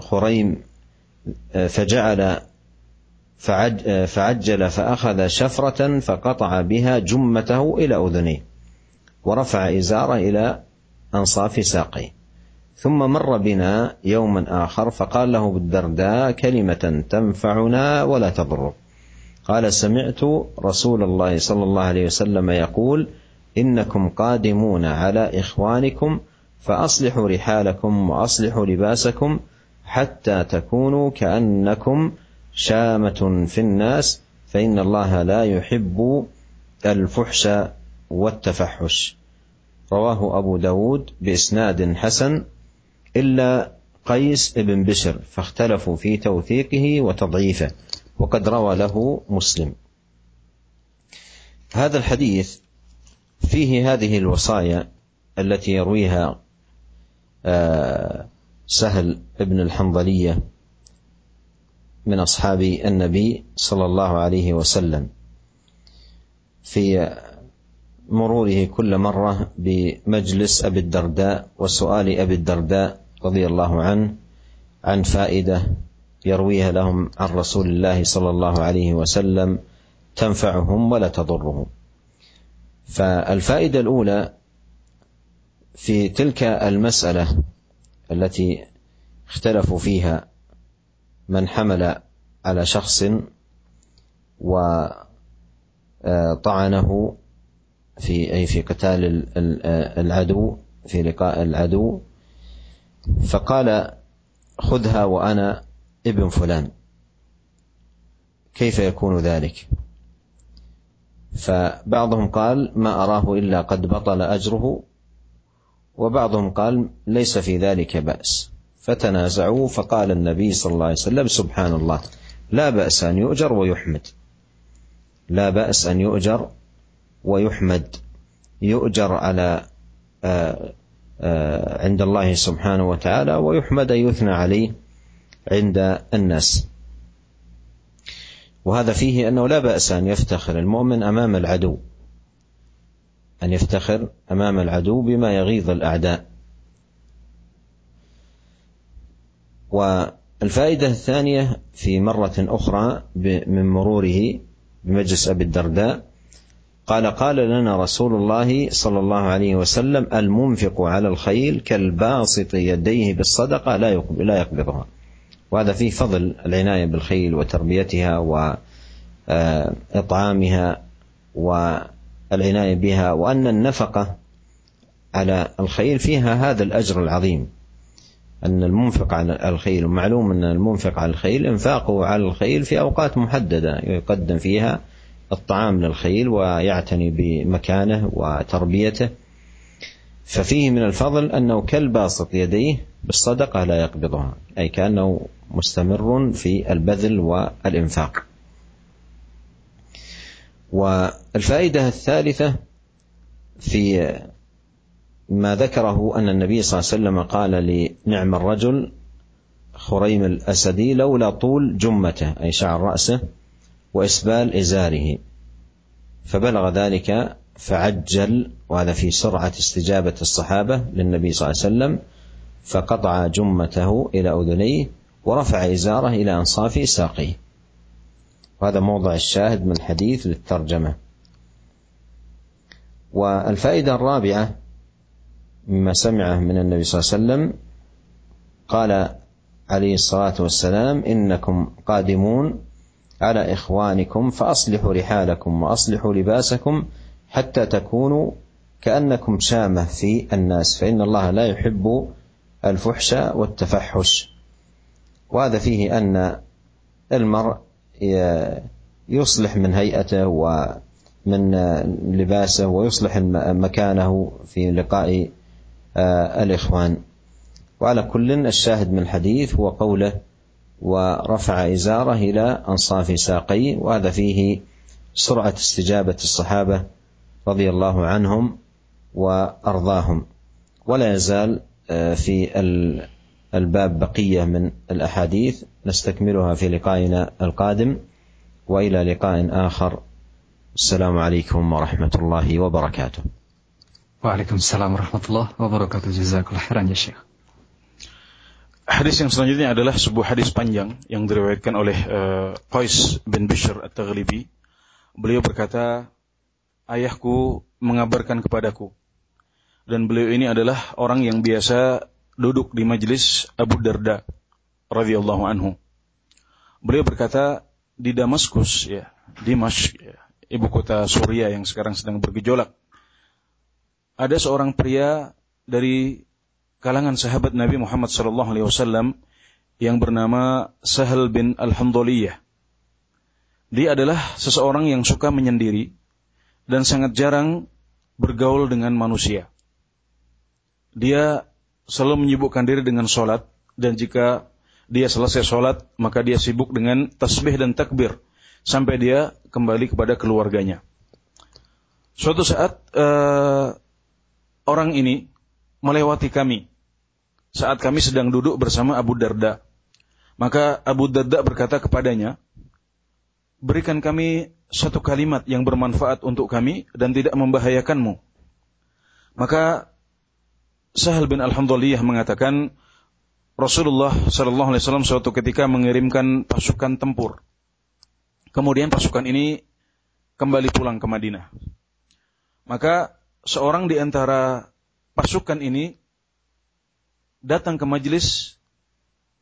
خريم 0.00 0.62
آه، 1.54 1.66
فجعل 1.66 2.40
فعجل 4.06 4.70
فأخذ 4.70 5.26
شفرة 5.26 5.98
فقطع 5.98 6.60
بها 6.60 6.98
جمته 6.98 7.78
إلى 7.78 7.96
أذنيه 7.96 8.42
ورفع 9.24 9.78
إزاره 9.78 10.14
إلى 10.14 10.60
أنصاف 11.14 11.66
ساقيه. 11.66 12.22
ثم 12.76 12.98
مر 12.98 13.36
بنا 13.38 13.96
يوما 14.04 14.64
آخر 14.64 14.90
فقال 14.90 15.32
له 15.32 15.50
بالدرداء 15.50 16.30
كلمة 16.30 17.04
تنفعنا 17.10 18.02
ولا 18.02 18.30
تضرك 18.30 18.72
قال 19.44 19.72
سمعت 19.72 20.20
رسول 20.64 21.02
الله 21.02 21.38
صلى 21.38 21.62
الله 21.62 21.82
عليه 21.82 22.06
وسلم 22.06 22.50
يقول 22.50 23.08
إنكم 23.58 24.08
قادمون 24.08 24.84
على 24.84 25.40
إخوانكم 25.40 26.20
فأصلحوا 26.62 27.28
رحالكم 27.28 28.10
وأصلحوا 28.10 28.66
لباسكم 28.66 29.40
حتى 29.84 30.44
تكونوا 30.44 31.10
كأنكم 31.10 32.12
شامة 32.52 33.46
في 33.48 33.60
الناس 33.60 34.20
فإن 34.46 34.78
الله 34.78 35.22
لا 35.22 35.44
يحب 35.44 36.26
الفحش 36.86 37.48
والتفحش. 38.10 39.16
رواه 39.92 40.38
أبو 40.38 40.56
داود 40.56 41.10
بإسناد 41.20 41.94
حسن 41.96 42.44
إلا 43.16 43.72
قيس 44.06 44.58
بن 44.58 44.84
بشر 44.84 45.18
فاختلفوا 45.30 45.96
في 45.96 46.16
توثيقه 46.16 47.00
وتضعيفه 47.00 47.70
وقد 48.18 48.48
روى 48.48 48.76
له 48.76 49.22
مسلم. 49.28 49.74
هذا 51.72 51.98
الحديث 51.98 52.58
فيه 53.48 53.92
هذه 53.92 54.18
الوصايا 54.18 54.88
التي 55.38 55.72
يرويها 55.72 56.41
سهل 58.66 59.18
بن 59.40 59.60
الحنظلية 59.60 60.40
من 62.06 62.18
أصحاب 62.20 62.62
النبي 62.62 63.44
صلى 63.56 63.84
الله 63.84 64.08
عليه 64.18 64.52
وسلم 64.52 65.08
في 66.62 67.16
مروره 68.08 68.64
كل 68.64 68.98
مرة 68.98 69.50
بمجلس 69.58 70.64
أبي 70.64 70.80
الدرداء 70.80 71.48
وسؤال 71.58 72.18
أبي 72.18 72.34
الدرداء 72.34 73.00
رضي 73.24 73.46
الله 73.46 73.82
عنه 73.82 74.14
عن 74.84 75.02
فائدة 75.02 75.62
يرويها 76.26 76.72
لهم 76.72 77.10
عن 77.18 77.28
رسول 77.28 77.66
الله 77.66 78.04
صلى 78.04 78.30
الله 78.30 78.62
عليه 78.62 78.94
وسلم 78.94 79.58
تنفعهم 80.16 80.92
ولا 80.92 81.08
تضرهم. 81.08 81.66
فالفائدة 82.86 83.80
الأولى 83.80 84.32
في 85.74 86.08
تلك 86.08 86.42
المسألة 86.42 87.42
التي 88.10 88.64
اختلفوا 89.28 89.78
فيها 89.78 90.28
من 91.28 91.48
حمل 91.48 91.96
على 92.44 92.66
شخص 92.66 93.04
وطعنه 94.40 95.16
في 97.98 98.32
أي 98.32 98.46
في 98.46 98.62
قتال 98.62 99.24
العدو 99.98 100.56
في 100.86 101.02
لقاء 101.02 101.42
العدو 101.42 102.00
فقال 103.26 103.90
خذها 104.58 105.04
وأنا 105.04 105.64
ابن 106.06 106.28
فلان. 106.28 106.70
كيف 108.54 108.78
يكون 108.78 109.18
ذلك؟ 109.18 109.68
فبعضهم 111.36 112.28
قال 112.28 112.72
ما 112.76 113.04
أراه 113.04 113.34
إلا 113.34 113.60
قد 113.60 113.86
بطل 113.86 114.22
أجره 114.22 114.82
وبعضهم 115.96 116.50
قال 116.50 116.88
ليس 117.06 117.38
في 117.38 117.58
ذلك 117.58 117.96
بأس. 117.96 118.50
فتنازعوا 118.80 119.68
فقال 119.68 120.10
النبي 120.10 120.52
صلى 120.52 120.72
الله 120.72 120.84
عليه 120.84 120.94
وسلم 120.94 121.26
سبحان 121.26 121.72
الله 121.72 122.00
لا 122.50 122.70
بأس 122.70 123.04
أن 123.04 123.18
يؤجر 123.18 123.52
ويحمد. 123.52 124.06
لا 125.28 125.50
بأس 125.50 125.86
أن 125.86 126.00
يؤجر 126.00 126.50
ويحمد. 127.24 127.96
يؤجر 128.62 129.12
على 129.12 129.66
آه، 130.24 130.72
آه، 131.20 131.84
عند 131.84 132.02
الله 132.02 132.34
سبحانه 132.34 132.90
وتعالى 132.90 133.34
ويحمد 133.34 133.90
يثنى 133.90 134.30
عليه 134.30 134.72
عند 135.50 135.98
الناس. 136.14 136.66
وهذا 138.64 138.92
فيه 138.92 139.28
أنه 139.28 139.48
لا 139.48 139.58
بأس 139.58 139.92
أن 139.92 140.06
يفتخر 140.06 140.58
المؤمن 140.58 141.02
أمام 141.02 141.36
العدو. 141.36 141.78
أن 143.42 143.52
يفتخر 143.52 144.08
أمام 144.32 144.58
العدو 144.58 145.02
بما 145.02 145.32
يغيظ 145.36 145.70
الأعداء. 145.70 146.24
والفائدة 149.70 150.86
الثانية 150.86 151.60
في 151.72 152.00
مرة 152.00 152.34
أخرى 152.38 153.02
من 153.46 153.70
مروره 153.70 154.38
بمجلس 154.84 155.28
أبي 155.28 155.44
الدرداء 155.44 156.04
قال 156.86 157.06
قال 157.06 157.36
لنا 157.36 157.82
رسول 157.82 158.14
الله 158.14 158.70
صلى 158.70 158.98
الله 158.98 159.16
عليه 159.16 159.56
وسلم 159.56 160.06
المنفق 160.14 160.80
على 160.80 161.08
الخيل 161.08 161.60
كالباسط 161.60 162.54
يديه 162.54 163.14
بالصدقة 163.14 163.76
لا 163.76 164.02
لا 164.18 164.38
يقبضها. 164.38 164.86
وهذا 165.50 165.72
فيه 165.72 165.90
فضل 165.90 166.34
العناية 166.46 166.86
بالخيل 166.86 167.34
وتربيتها 167.34 168.18
وإطعامها 169.28 170.82
والعنايه 172.32 172.74
بها 172.74 173.12
وأن 173.12 173.46
النفقة 173.46 174.16
على 175.14 175.48
الخيل 175.60 175.98
فيها 175.98 176.50
هذا 176.50 176.62
الأجر 176.62 177.02
العظيم. 177.02 177.48
أن 178.46 178.62
المنفق 178.62 179.14
على 179.14 179.48
الخيل 179.48 179.84
ومعلوم 179.84 180.30
أن 180.30 180.44
المنفق 180.44 180.98
على 180.98 181.10
الخيل 181.10 181.46
إنفاقه 181.46 182.06
على 182.06 182.22
الخيل 182.24 182.64
في 182.64 182.80
أوقات 182.80 183.18
محددة 183.18 183.80
يقدم 183.84 184.38
فيها 184.38 184.80
الطعام 185.32 185.80
للخيل 185.80 186.28
ويعتني 186.28 187.10
بمكانه 187.10 188.10
وتربيته. 188.12 189.08
ففيه 190.24 190.70
من 190.70 190.82
الفضل 190.82 191.32
أنه 191.32 191.62
كالباسط 191.62 192.34
يديه 192.34 192.76
بالصدقة 193.04 193.64
لا 193.64 193.80
يقبضها 193.80 194.34
أي 194.58 194.68
كأنه 194.68 195.20
مستمر 195.50 196.32
في 196.32 196.72
البذل 196.72 197.20
والإنفاق. 197.20 198.24
والفائدة 200.72 201.88
الثالثة 201.88 202.54
في 203.60 204.12
ما 205.28 205.54
ذكره 205.56 206.18
أن 206.18 206.28
النبي 206.28 206.62
صلى 206.62 206.80
الله 206.80 206.90
عليه 206.92 207.02
وسلم 207.02 207.22
قال 207.22 207.50
لنعم 208.06 208.34
الرجل 208.34 208.92
خريم 209.74 210.24
الأسدي 210.24 210.94
لولا 210.94 211.30
طول 211.30 211.78
جمته 211.78 212.34
أي 212.42 212.52
شعر 212.52 212.80
رأسه 212.80 213.20
وإسبال 213.94 214.56
إزاره. 214.56 215.18
فبلغ 216.24 216.68
ذلك 216.68 217.36
فعجل 217.56 218.50
وهذا 218.68 218.92
في 218.92 219.10
سرعة 219.10 219.52
استجابة 219.58 220.14
الصحابة 220.20 220.84
للنبي 220.94 221.32
صلى 221.32 221.50
الله 221.50 221.62
عليه 221.64 221.74
وسلم 221.76 221.98
فقطع 222.64 223.26
جمته 223.26 224.10
إلى 224.14 224.30
أذنيه 224.30 224.90
ورفع 225.24 225.72
إزاره 225.72 226.08
إلى 226.08 226.34
أنصاف 226.34 226.88
ساقيه. 226.88 227.32
وهذا 228.62 228.80
موضع 228.80 229.14
الشاهد 229.14 229.66
من 229.66 229.80
حديث 229.80 230.26
للترجمة. 230.26 230.94
والفائدة 233.12 233.94
الرابعة 233.94 234.54
مما 235.68 235.92
سمعه 235.92 236.38
من 236.38 236.58
النبي 236.58 236.84
صلى 236.84 237.00
الله 237.00 237.34
عليه 237.34 237.44
وسلم 237.44 237.58
قال 238.68 239.16
عليه 239.70 239.94
الصلاة 239.94 240.34
والسلام 240.40 241.04
إنكم 241.04 241.70
قادمون 241.86 242.64
على 243.20 243.52
إخوانكم 243.52 244.30
فأصلحوا 244.30 244.92
رحالكم 244.92 245.62
وأصلحوا 245.62 246.14
لباسكم 246.14 246.84
حتى 247.28 247.66
تكونوا 247.66 248.30
كأنكم 248.80 249.40
شامة 249.40 249.84
في 249.84 250.26
الناس 250.32 250.80
فإن 250.80 251.00
الله 251.00 251.30
لا 251.30 251.46
يحب 251.46 252.08
الفحش 252.64 253.12
والتفحش. 253.12 254.34
وهذا 255.30 255.58
فيه 255.58 255.98
أن 255.98 256.40
المرء 257.12 257.56
يصلح 259.08 259.56
من 259.56 259.74
هيئته 259.74 260.26
ومن 260.26 261.54
لباسه 262.12 262.66
ويصلح 262.66 263.16
مكانه 263.46 264.32
في 264.46 264.70
لقاء 264.70 265.28
آه، 265.96 266.42
الإخوان. 266.42 266.96
وعلى 267.80 268.02
كل 268.02 268.46
الشاهد 268.46 268.92
من 268.92 268.98
الحديث 268.98 269.54
هو 269.54 269.68
قوله 269.68 270.20
ورفع 270.82 271.72
إزاره 271.72 272.14
إلى 272.14 272.64
أنصاف 272.68 273.20
ساقيه 273.20 273.76
وهذا 273.76 274.10
فيه 274.10 274.60
سرعة 275.14 275.54
استجابة 275.56 276.14
الصحابة 276.14 276.84
رضي 277.48 277.70
الله 277.70 278.06
عنهم 278.06 278.58
وأرضاهم. 279.14 280.26
ولا 280.86 281.14
يزال 281.14 281.60
آه، 281.90 282.14
في 282.14 282.60
الباب 283.53 283.99
بقية 283.99 284.43
من 284.43 284.71
الأحاديث 284.91 285.63
نستكملها 285.85 286.53
في 286.53 286.67
لقائنا 286.69 287.31
القادم 287.41 287.97
وإلى 288.67 289.03
لقاء 289.13 289.47
آخر 289.51 289.99
السلام 290.75 291.17
عليكم 291.17 291.73
ورحمة 291.73 292.11
الله 292.15 292.59
وبركاته 292.59 293.23
Waalaikumsalam 294.17 294.97
warahmatullahi 294.97 295.53
wabarakatuh. 295.61 296.09
Jazakallah 296.09 296.57
khairan 296.57 296.89
ya 296.89 296.97
Syekh. 296.97 297.21
Hadis 298.89 299.21
yang 299.21 299.29
selanjutnya 299.29 299.77
adalah 299.77 299.93
sebuah 299.93 300.33
hadis 300.33 300.49
panjang 300.49 300.97
yang 301.05 301.29
diriwayatkan 301.29 301.77
oleh 301.77 301.93
uh, 302.09 302.51
Qais 302.73 303.21
bin 303.29 303.45
Bishr 303.45 303.77
At-Taghlibi. 303.77 304.49
Beliau 305.13 305.45
berkata, 305.45 306.09
"Ayahku 306.89 307.61
mengabarkan 307.77 308.41
kepadaku." 308.41 308.89
Dan 309.85 310.09
beliau 310.09 310.33
ini 310.33 310.49
adalah 310.49 310.97
orang 310.97 311.21
yang 311.21 311.45
biasa 311.45 312.09
duduk 312.36 312.72
di 312.72 312.82
majelis 312.86 313.48
Abu 313.56 313.80
Darda 313.80 314.24
radhiyallahu 314.92 315.42
anhu. 315.48 315.76
Beliau 316.82 317.06
berkata, 317.06 317.64
di 317.96 318.10
Damaskus 318.16 318.88
ya, 318.88 319.12
Dimash 319.44 319.94
ya, 319.96 320.18
ibu 320.50 320.66
kota 320.72 321.06
Suriah 321.06 321.52
yang 321.52 321.62
sekarang 321.62 321.94
sedang 321.94 322.18
bergejolak 322.18 322.74
ada 324.22 324.36
seorang 324.36 324.76
pria 324.76 325.32
dari 325.64 326.28
kalangan 326.78 327.16
sahabat 327.18 327.56
Nabi 327.56 327.80
Muhammad 327.80 328.12
sallallahu 328.12 328.54
alaihi 328.54 328.66
wasallam 328.66 329.18
yang 329.82 329.98
bernama 329.98 330.74
Sahal 330.84 331.26
bin 331.32 331.58
Al-Hamdaliyah. 331.58 332.38
Dia 333.72 333.96
adalah 333.96 334.20
seseorang 334.36 334.86
yang 334.86 335.02
suka 335.02 335.32
menyendiri 335.32 335.96
dan 336.68 336.84
sangat 336.84 337.16
jarang 337.16 337.66
bergaul 338.20 338.68
dengan 338.68 338.92
manusia. 338.94 339.48
Dia 340.92 341.48
selalu 341.86 342.26
menyibukkan 342.26 342.64
diri 342.66 342.82
dengan 342.86 343.06
sholat 343.06 343.46
dan 343.74 343.98
jika 343.98 344.46
dia 344.92 345.08
selesai 345.08 345.42
sholat 345.46 345.88
maka 345.96 346.20
dia 346.20 346.36
sibuk 346.36 346.70
dengan 346.74 347.08
tasbih 347.08 347.56
dan 347.56 347.72
takbir 347.72 348.20
sampai 348.62 349.00
dia 349.00 349.34
kembali 349.50 349.90
kepada 349.92 350.14
keluarganya. 350.14 350.84
Suatu 352.12 352.44
saat 352.44 352.78
uh, 352.94 353.74
orang 354.68 354.94
ini 354.94 355.32
melewati 355.82 356.28
kami 356.28 356.72
saat 357.52 357.78
kami 357.84 358.00
sedang 358.00 358.32
duduk 358.32 358.56
bersama 358.56 358.96
Abu 358.96 359.12
Darda. 359.14 359.60
Maka 360.40 360.80
Abu 360.88 361.12
Darda 361.12 361.44
berkata 361.44 361.76
kepadanya, 361.78 362.40
berikan 363.60 364.00
kami 364.00 364.56
satu 364.72 365.04
kalimat 365.04 365.44
yang 365.44 365.68
bermanfaat 365.68 366.24
untuk 366.24 366.48
kami 366.48 366.88
dan 366.96 367.12
tidak 367.12 367.36
membahayakanmu. 367.36 368.16
Maka 369.36 369.91
Sahal 370.92 371.24
bin 371.24 371.40
Alhamdulillah 371.40 372.04
mengatakan 372.04 372.76
Rasulullah 373.56 374.12
Shallallahu 374.12 374.76
Alaihi 374.76 374.82
Wasallam 374.84 375.08
suatu 375.08 375.32
ketika 375.32 375.64
mengirimkan 375.64 376.44
pasukan 376.44 377.00
tempur. 377.00 377.40
Kemudian 378.52 378.92
pasukan 378.92 379.24
ini 379.24 379.64
kembali 380.36 380.68
pulang 380.68 381.00
ke 381.00 381.08
Madinah. 381.08 381.48
Maka 382.68 383.16
seorang 383.48 383.88
di 383.88 383.96
antara 383.96 384.68
pasukan 385.16 385.64
ini 385.64 385.96
datang 387.40 387.80
ke 387.80 387.88
majelis 387.88 388.60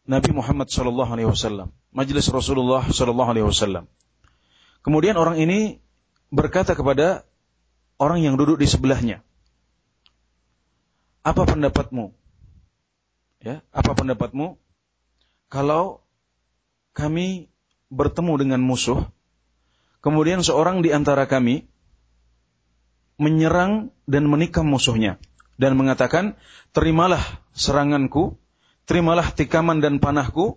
Nabi 0.06 0.30
Muhammad 0.30 0.70
Shallallahu 0.70 1.10
Alaihi 1.18 1.28
Wasallam, 1.34 1.74
majelis 1.90 2.30
Rasulullah 2.30 2.86
Shallallahu 2.86 3.30
Alaihi 3.34 3.46
Wasallam. 3.50 3.90
Kemudian 4.86 5.18
orang 5.18 5.42
ini 5.42 5.82
berkata 6.30 6.78
kepada 6.78 7.26
orang 7.98 8.22
yang 8.22 8.38
duduk 8.38 8.62
di 8.62 8.70
sebelahnya, 8.70 9.26
"Apa 11.20 11.44
pendapatmu? 11.44 12.16
Ya, 13.40 13.64
apa 13.72 13.96
pendapatmu 13.96 14.60
kalau 15.48 16.04
kami 16.92 17.48
bertemu 17.88 18.32
dengan 18.36 18.60
musuh, 18.60 19.08
kemudian 20.04 20.44
seorang 20.44 20.84
di 20.84 20.92
antara 20.92 21.24
kami 21.24 21.66
menyerang 23.20 23.92
dan 24.08 24.28
menikam 24.28 24.64
musuhnya 24.68 25.20
dan 25.60 25.76
mengatakan, 25.76 26.40
"Terimalah 26.72 27.20
seranganku, 27.52 28.40
terimalah 28.88 29.28
tikaman 29.32 29.84
dan 29.84 30.00
panahku, 30.00 30.56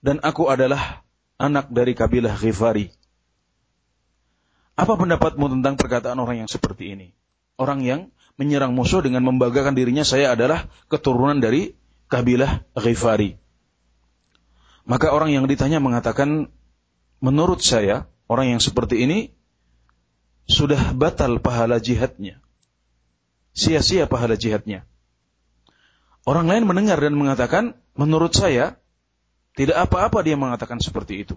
dan 0.00 0.20
aku 0.24 0.48
adalah 0.48 1.04
anak 1.36 1.68
dari 1.68 1.92
kabilah 1.92 2.32
Ghifari." 2.36 2.88
Apa 4.72 4.96
pendapatmu 4.96 5.52
tentang 5.60 5.76
perkataan 5.76 6.16
orang 6.16 6.46
yang 6.46 6.50
seperti 6.50 6.96
ini? 6.96 7.08
Orang 7.60 7.84
yang 7.84 8.08
menyerang 8.40 8.72
musuh 8.72 9.04
dengan 9.04 9.22
membanggakan 9.26 9.76
dirinya 9.76 10.02
saya 10.02 10.32
adalah 10.32 10.68
keturunan 10.88 11.38
dari 11.38 11.76
kabilah 12.08 12.64
Ghifari. 12.76 13.36
Maka 14.82 15.14
orang 15.14 15.30
yang 15.30 15.46
ditanya 15.46 15.78
mengatakan, 15.78 16.50
menurut 17.22 17.62
saya, 17.62 18.10
orang 18.26 18.56
yang 18.56 18.60
seperti 18.60 19.06
ini 19.06 19.18
sudah 20.50 20.90
batal 20.92 21.38
pahala 21.38 21.78
jihadnya. 21.78 22.42
Sia-sia 23.54 24.10
pahala 24.10 24.34
jihadnya. 24.34 24.88
Orang 26.26 26.50
lain 26.50 26.66
mendengar 26.66 26.98
dan 26.98 27.14
mengatakan, 27.14 27.78
menurut 27.94 28.34
saya, 28.34 28.78
tidak 29.52 29.86
apa-apa 29.86 30.24
dia 30.24 30.34
mengatakan 30.34 30.80
seperti 30.80 31.28
itu. 31.28 31.36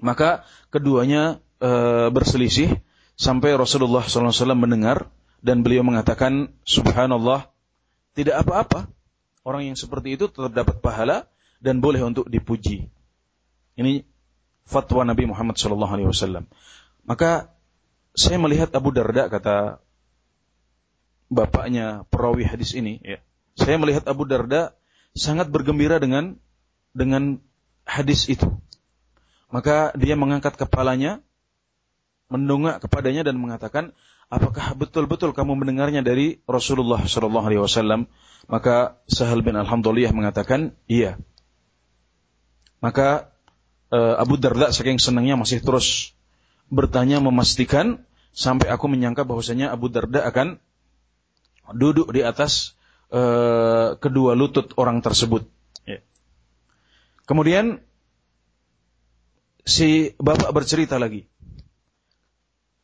Maka 0.00 0.42
keduanya 0.72 1.38
e, 1.60 1.70
berselisih 2.08 2.80
sampai 3.20 3.54
Rasulullah 3.54 4.02
SAW 4.02 4.32
mendengar 4.56 5.12
dan 5.40 5.64
beliau 5.64 5.84
mengatakan 5.84 6.52
Subhanallah 6.64 7.48
tidak 8.12 8.44
apa-apa 8.44 8.88
orang 9.44 9.72
yang 9.72 9.76
seperti 9.76 10.16
itu 10.16 10.28
tetap 10.28 10.52
dapat 10.52 10.76
pahala 10.84 11.28
dan 11.60 11.80
boleh 11.80 12.00
untuk 12.04 12.28
dipuji. 12.28 12.88
Ini 13.76 14.04
fatwa 14.68 15.04
Nabi 15.04 15.28
Muhammad 15.28 15.56
SAW. 15.56 16.44
Maka 17.04 17.52
saya 18.12 18.36
melihat 18.36 18.72
Abu 18.76 18.92
Darda 18.92 19.28
kata 19.32 19.80
bapaknya 21.30 22.04
perawi 22.10 22.44
hadis 22.44 22.74
ini, 22.76 22.98
ya. 23.00 23.18
Saya 23.54 23.76
melihat 23.76 24.08
Abu 24.08 24.24
Darda 24.24 24.74
sangat 25.12 25.52
bergembira 25.52 26.00
dengan 26.00 26.40
dengan 26.96 27.38
hadis 27.84 28.26
itu. 28.30 28.46
Maka 29.50 29.94
dia 29.98 30.14
mengangkat 30.14 30.54
kepalanya 30.54 31.22
mendongak 32.30 32.78
kepadanya 32.86 33.26
dan 33.26 33.36
mengatakan, 33.42 33.90
apakah 34.30 34.78
betul-betul 34.78 35.34
kamu 35.34 35.58
mendengarnya 35.58 36.00
dari 36.06 36.38
Rasulullah 36.46 37.02
Shallallahu 37.02 37.46
Alaihi 37.50 37.62
Wasallam? 37.62 38.06
Maka 38.46 38.98
Sahal 39.10 39.42
bin 39.42 39.58
Alhamdulillah 39.58 40.14
mengatakan, 40.14 40.74
iya. 40.86 41.18
Maka 42.80 43.34
uh, 43.92 44.16
Abu 44.16 44.40
Darda 44.40 44.72
saking 44.72 44.96
senangnya 45.02 45.36
masih 45.36 45.60
terus 45.60 46.16
bertanya 46.70 47.18
memastikan 47.18 48.06
sampai 48.30 48.70
aku 48.70 48.86
menyangka 48.86 49.26
bahwasanya 49.26 49.74
Abu 49.74 49.90
Darda 49.90 50.24
akan 50.24 50.62
duduk 51.74 52.10
di 52.14 52.22
atas 52.24 52.78
uh, 53.12 53.98
kedua 53.98 54.38
lutut 54.38 54.72
orang 54.78 55.02
tersebut. 55.02 55.46
Ya. 55.84 56.00
Kemudian 57.26 57.82
si 59.66 60.14
bapak 60.18 60.50
bercerita 60.54 60.98
lagi. 60.98 61.26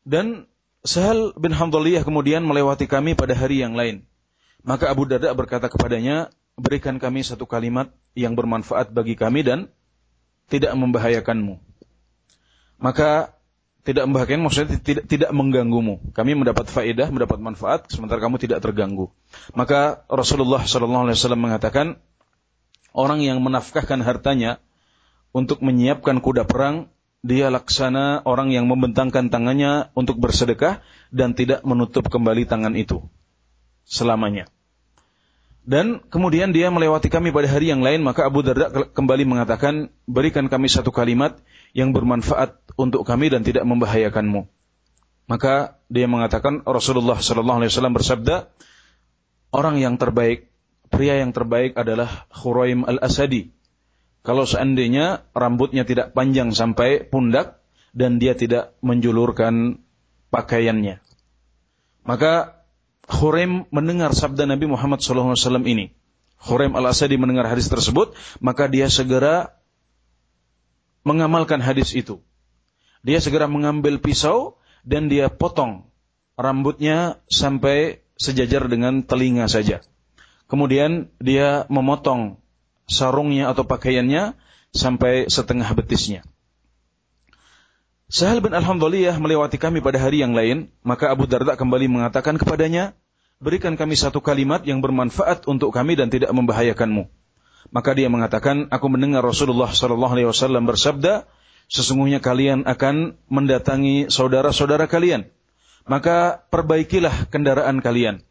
Dan 0.07 0.47
Sahal 0.87 1.35
bin 1.35 1.51
Hamdaliyah 1.51 2.07
kemudian 2.07 2.47
melewati 2.47 2.87
kami 2.87 3.19
pada 3.19 3.35
hari 3.35 3.59
yang 3.61 3.75
lain. 3.75 4.07
Maka 4.63 4.87
Abu 4.87 5.07
Darda 5.07 5.35
berkata 5.35 5.67
kepadanya, 5.67 6.31
berikan 6.55 6.97
kami 7.03 7.27
satu 7.27 7.45
kalimat 7.45 7.91
yang 8.15 8.39
bermanfaat 8.39 8.95
bagi 8.95 9.19
kami 9.19 9.43
dan 9.43 9.69
tidak 10.47 10.73
membahayakanmu. 10.79 11.59
Maka 12.79 13.35
tidak 13.87 14.11
membahayakan 14.11 14.43
maksudnya 14.43 14.79
tidak 14.83 15.05
tidak 15.07 15.31
mengganggumu. 15.31 16.03
Kami 16.11 16.35
mendapat 16.35 16.67
faedah, 16.67 17.07
mendapat 17.11 17.39
manfaat 17.39 17.87
sementara 17.91 18.19
kamu 18.19 18.43
tidak 18.43 18.59
terganggu. 18.59 19.11
Maka 19.55 20.03
Rasulullah 20.11 20.63
wasallam 20.67 21.43
mengatakan 21.43 21.99
orang 22.91 23.23
yang 23.23 23.39
menafkahkan 23.39 24.03
hartanya 24.03 24.59
untuk 25.31 25.63
menyiapkan 25.63 26.19
kuda 26.19 26.47
perang 26.47 26.91
dia 27.27 27.51
laksana 27.51 28.23
orang 28.23 28.55
yang 28.55 28.71
membentangkan 28.71 29.29
tangannya 29.29 29.91
untuk 29.99 30.23
bersedekah 30.23 30.79
dan 31.11 31.35
tidak 31.35 31.67
menutup 31.67 32.07
kembali 32.07 32.47
tangan 32.47 32.79
itu 32.79 33.03
selamanya. 33.83 34.47
Dan 35.67 35.99
kemudian 35.99 36.55
dia 36.55 36.71
melewati 36.71 37.11
kami 37.11 37.35
pada 37.35 37.51
hari 37.51 37.75
yang 37.75 37.83
lain, 37.83 37.99
maka 38.07 38.23
Abu 38.31 38.47
Darda 38.47 38.71
kembali 38.71 39.27
mengatakan, 39.27 39.91
berikan 40.07 40.47
kami 40.47 40.71
satu 40.71 40.95
kalimat 40.95 41.43
yang 41.75 41.91
bermanfaat 41.91 42.63
untuk 42.79 43.03
kami 43.03 43.35
dan 43.35 43.43
tidak 43.43 43.67
membahayakanmu. 43.67 44.47
Maka 45.27 45.83
dia 45.91 46.07
mengatakan 46.07 46.63
Rasulullah 46.63 47.19
Sallallahu 47.19 47.59
Alaihi 47.59 47.71
Wasallam 47.75 47.99
bersabda, 47.99 48.47
orang 49.51 49.83
yang 49.83 49.99
terbaik, 49.99 50.47
pria 50.87 51.19
yang 51.19 51.35
terbaik 51.35 51.75
adalah 51.75 52.31
Khuraim 52.31 52.87
al 52.87 53.03
Asadi, 53.03 53.51
kalau 54.27 54.43
seandainya 54.43 55.23
rambutnya 55.39 55.87
tidak 55.87 56.11
panjang 56.11 56.51
sampai 56.51 57.07
pundak 57.07 57.63
dan 57.95 58.19
dia 58.19 58.35
tidak 58.35 58.75
menjulurkan 58.83 59.79
pakaiannya. 60.35 60.99
Maka 62.03 62.59
Khurem 63.07 63.71
mendengar 63.71 64.11
sabda 64.11 64.51
Nabi 64.51 64.67
Muhammad 64.67 64.99
SAW 64.99 65.39
ini. 65.63 65.95
Khurem 66.43 66.75
al-Asadi 66.75 67.15
mendengar 67.15 67.47
hadis 67.47 67.71
tersebut, 67.71 68.19
maka 68.43 68.67
dia 68.67 68.91
segera 68.91 69.63
mengamalkan 71.07 71.63
hadis 71.63 71.95
itu. 71.95 72.19
Dia 73.07 73.23
segera 73.23 73.47
mengambil 73.47 74.03
pisau 74.03 74.59
dan 74.83 75.07
dia 75.07 75.31
potong 75.31 75.87
rambutnya 76.35 77.23
sampai 77.31 78.03
sejajar 78.19 78.67
dengan 78.67 79.07
telinga 79.07 79.47
saja. 79.47 79.87
Kemudian 80.51 81.15
dia 81.23 81.63
memotong 81.71 82.43
sarungnya 82.87 83.51
atau 83.51 83.67
pakaiannya 83.67 84.35
sampai 84.75 85.27
setengah 85.27 85.67
betisnya. 85.75 86.23
Sahal 88.07 88.39
bin 88.39 88.55
Alhamdulillah 88.55 89.19
melewati 89.19 89.59
kami 89.59 89.83
pada 89.83 89.99
hari 89.99 90.23
yang 90.23 90.31
lain, 90.31 90.71
maka 90.87 91.11
Abu 91.11 91.27
Darda 91.27 91.59
kembali 91.59 91.91
mengatakan 91.91 92.39
kepadanya, 92.39 92.95
berikan 93.43 93.75
kami 93.75 93.99
satu 93.99 94.23
kalimat 94.23 94.63
yang 94.63 94.79
bermanfaat 94.79 95.51
untuk 95.51 95.75
kami 95.75 95.99
dan 95.99 96.07
tidak 96.07 96.31
membahayakanmu. 96.31 97.11
Maka 97.75 97.91
dia 97.99 98.07
mengatakan, 98.07 98.71
aku 98.71 98.87
mendengar 98.87 99.27
Rasulullah 99.27 99.75
Sallallahu 99.75 100.15
Alaihi 100.15 100.31
Wasallam 100.31 100.71
bersabda, 100.71 101.27
sesungguhnya 101.67 102.23
kalian 102.23 102.63
akan 102.63 103.19
mendatangi 103.27 104.07
saudara-saudara 104.07 104.87
kalian. 104.87 105.27
Maka 105.87 106.47
perbaikilah 106.47 107.31
kendaraan 107.31 107.83
kalian. 107.83 108.23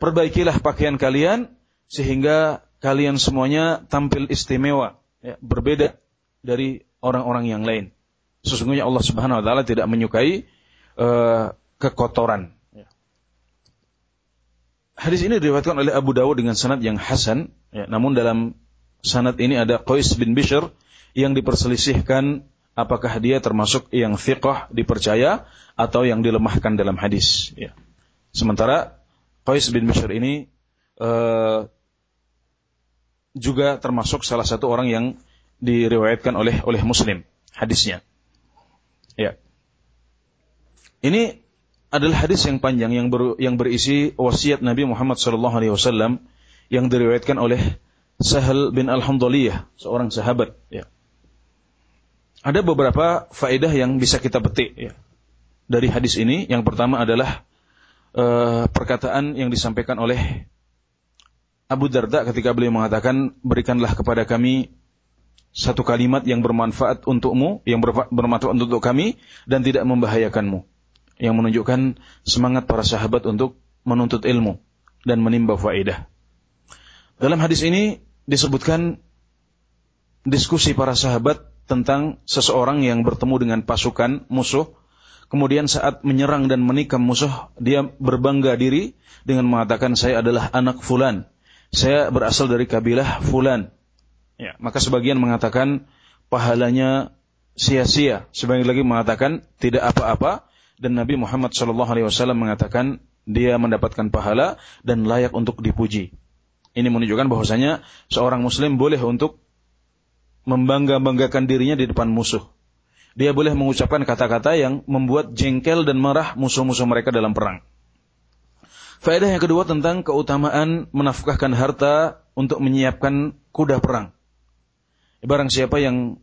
Perbaikilah 0.00 0.64
pakaian 0.64 0.96
kalian 0.96 1.52
sehingga 1.92 2.64
kalian 2.80 3.20
semuanya 3.20 3.84
tampil 3.86 4.26
istimewa, 4.32 4.98
ya, 5.20 5.36
berbeda 5.44 6.00
dari 6.40 6.84
orang-orang 7.04 7.48
yang 7.48 7.62
lain. 7.64 7.92
Sesungguhnya 8.40 8.88
Allah 8.88 9.04
Subhanahu 9.04 9.40
wa 9.40 9.44
taala 9.44 9.62
tidak 9.68 9.84
menyukai 9.84 10.48
uh, 10.96 11.52
kekotoran. 11.76 12.56
Ya. 12.72 12.88
Hadis 14.96 15.20
ini 15.20 15.36
diriwayatkan 15.36 15.76
oleh 15.76 15.92
Abu 15.92 16.16
Dawud 16.16 16.40
dengan 16.40 16.56
sanad 16.56 16.80
yang 16.80 16.96
hasan, 16.96 17.52
ya, 17.68 17.84
namun 17.84 18.16
dalam 18.16 18.56
sanad 19.04 19.36
ini 19.36 19.60
ada 19.60 19.76
Qais 19.76 20.16
bin 20.16 20.32
Bishr 20.32 20.72
yang 21.12 21.36
diperselisihkan 21.36 22.48
apakah 22.72 23.20
dia 23.20 23.44
termasuk 23.44 23.92
yang 23.92 24.16
thiqah 24.16 24.72
dipercaya 24.72 25.44
atau 25.76 26.08
yang 26.08 26.24
dilemahkan 26.24 26.80
dalam 26.80 26.96
hadis. 26.96 27.52
Ya. 27.60 27.76
Sementara 28.32 29.00
Qais 29.44 29.68
bin 29.68 29.84
Bishr 29.84 30.08
ini 30.16 30.48
uh, 30.96 31.68
juga 33.34 33.78
termasuk 33.78 34.26
salah 34.26 34.46
satu 34.46 34.66
orang 34.66 34.90
yang 34.90 35.04
diriwayatkan 35.60 36.34
oleh 36.34 36.64
oleh 36.64 36.80
Muslim 36.82 37.22
hadisnya. 37.54 38.02
Ya. 39.14 39.36
Ini 41.00 41.40
adalah 41.90 42.24
hadis 42.26 42.46
yang 42.46 42.62
panjang 42.62 42.94
yang 42.94 43.10
ber, 43.10 43.36
yang 43.42 43.58
berisi 43.58 44.14
wasiat 44.14 44.62
Nabi 44.62 44.86
Muhammad 44.86 45.18
SAW 45.18 46.22
yang 46.70 46.86
diriwayatkan 46.86 47.36
oleh 47.36 47.58
Sahal 48.20 48.70
bin 48.70 48.92
Al-Hamdaliyah, 48.92 49.66
seorang 49.80 50.12
sahabat. 50.12 50.54
Ya. 50.68 50.86
Ada 52.44 52.60
beberapa 52.60 53.26
faedah 53.32 53.72
yang 53.72 53.96
bisa 53.96 54.20
kita 54.20 54.44
petik 54.44 54.76
ya. 54.76 54.92
dari 55.66 55.88
hadis 55.88 56.20
ini. 56.20 56.44
Yang 56.44 56.68
pertama 56.68 57.00
adalah 57.00 57.42
uh, 58.12 58.68
perkataan 58.68 59.40
yang 59.40 59.48
disampaikan 59.48 59.96
oleh 59.96 60.46
Abu 61.70 61.86
Darda 61.86 62.26
ketika 62.26 62.50
beliau 62.50 62.74
mengatakan, 62.74 63.38
berikanlah 63.46 63.94
kepada 63.94 64.26
kami 64.26 64.74
satu 65.54 65.86
kalimat 65.86 66.26
yang 66.26 66.42
bermanfaat 66.42 67.06
untukmu, 67.06 67.62
yang 67.62 67.78
bermanfaat 68.10 68.58
untuk 68.58 68.82
kami, 68.82 69.22
dan 69.46 69.62
tidak 69.62 69.86
membahayakanmu. 69.86 70.66
Yang 71.22 71.34
menunjukkan 71.38 71.80
semangat 72.26 72.66
para 72.66 72.82
sahabat 72.82 73.22
untuk 73.30 73.62
menuntut 73.86 74.26
ilmu 74.26 74.58
dan 75.06 75.22
menimba 75.22 75.54
faedah. 75.54 76.10
Dalam 77.22 77.38
hadis 77.38 77.62
ini 77.62 78.02
disebutkan 78.26 78.98
diskusi 80.26 80.74
para 80.74 80.98
sahabat 80.98 81.54
tentang 81.70 82.18
seseorang 82.26 82.82
yang 82.82 83.06
bertemu 83.06 83.36
dengan 83.38 83.60
pasukan 83.62 84.26
musuh 84.26 84.74
Kemudian 85.30 85.70
saat 85.70 86.02
menyerang 86.02 86.50
dan 86.50 86.58
menikam 86.58 87.06
musuh, 87.06 87.30
dia 87.54 87.86
berbangga 87.86 88.58
diri 88.58 88.98
dengan 89.22 89.46
mengatakan 89.46 89.94
saya 89.94 90.26
adalah 90.26 90.50
anak 90.50 90.82
fulan. 90.82 91.30
Saya 91.70 92.10
berasal 92.10 92.50
dari 92.50 92.66
kabilah 92.66 93.22
fulan. 93.22 93.70
Ya, 94.40 94.58
maka 94.58 94.82
sebagian 94.82 95.20
mengatakan 95.22 95.86
pahalanya 96.26 97.14
sia-sia. 97.54 98.26
Sebagian 98.34 98.66
lagi 98.66 98.82
mengatakan 98.82 99.46
tidak 99.62 99.94
apa-apa 99.94 100.48
dan 100.80 100.98
Nabi 100.98 101.20
Muhammad 101.20 101.54
SAW 101.54 102.34
mengatakan 102.34 103.04
dia 103.28 103.54
mendapatkan 103.60 104.10
pahala 104.10 104.58
dan 104.82 105.06
layak 105.06 105.30
untuk 105.36 105.60
dipuji. 105.62 106.16
Ini 106.74 106.88
menunjukkan 106.88 107.28
bahwasanya 107.30 107.84
seorang 108.10 108.42
muslim 108.42 108.80
boleh 108.80 108.98
untuk 109.02 109.38
membangga-banggakan 110.48 111.46
dirinya 111.46 111.76
di 111.76 111.86
depan 111.86 112.08
musuh 112.08 112.48
dia 113.18 113.34
boleh 113.34 113.52
mengucapkan 113.58 114.06
kata-kata 114.06 114.54
yang 114.54 114.86
membuat 114.86 115.34
jengkel 115.34 115.82
dan 115.82 115.98
marah 115.98 116.38
musuh-musuh 116.38 116.86
mereka 116.86 117.10
dalam 117.10 117.34
perang. 117.34 117.62
Faedah 119.00 119.32
yang 119.32 119.40
kedua 119.40 119.64
tentang 119.64 120.04
keutamaan 120.04 120.84
menafkahkan 120.92 121.56
harta 121.56 122.20
untuk 122.36 122.60
menyiapkan 122.60 123.32
kuda 123.48 123.80
perang. 123.80 124.12
Barang 125.24 125.48
siapa 125.48 125.80
yang 125.80 126.20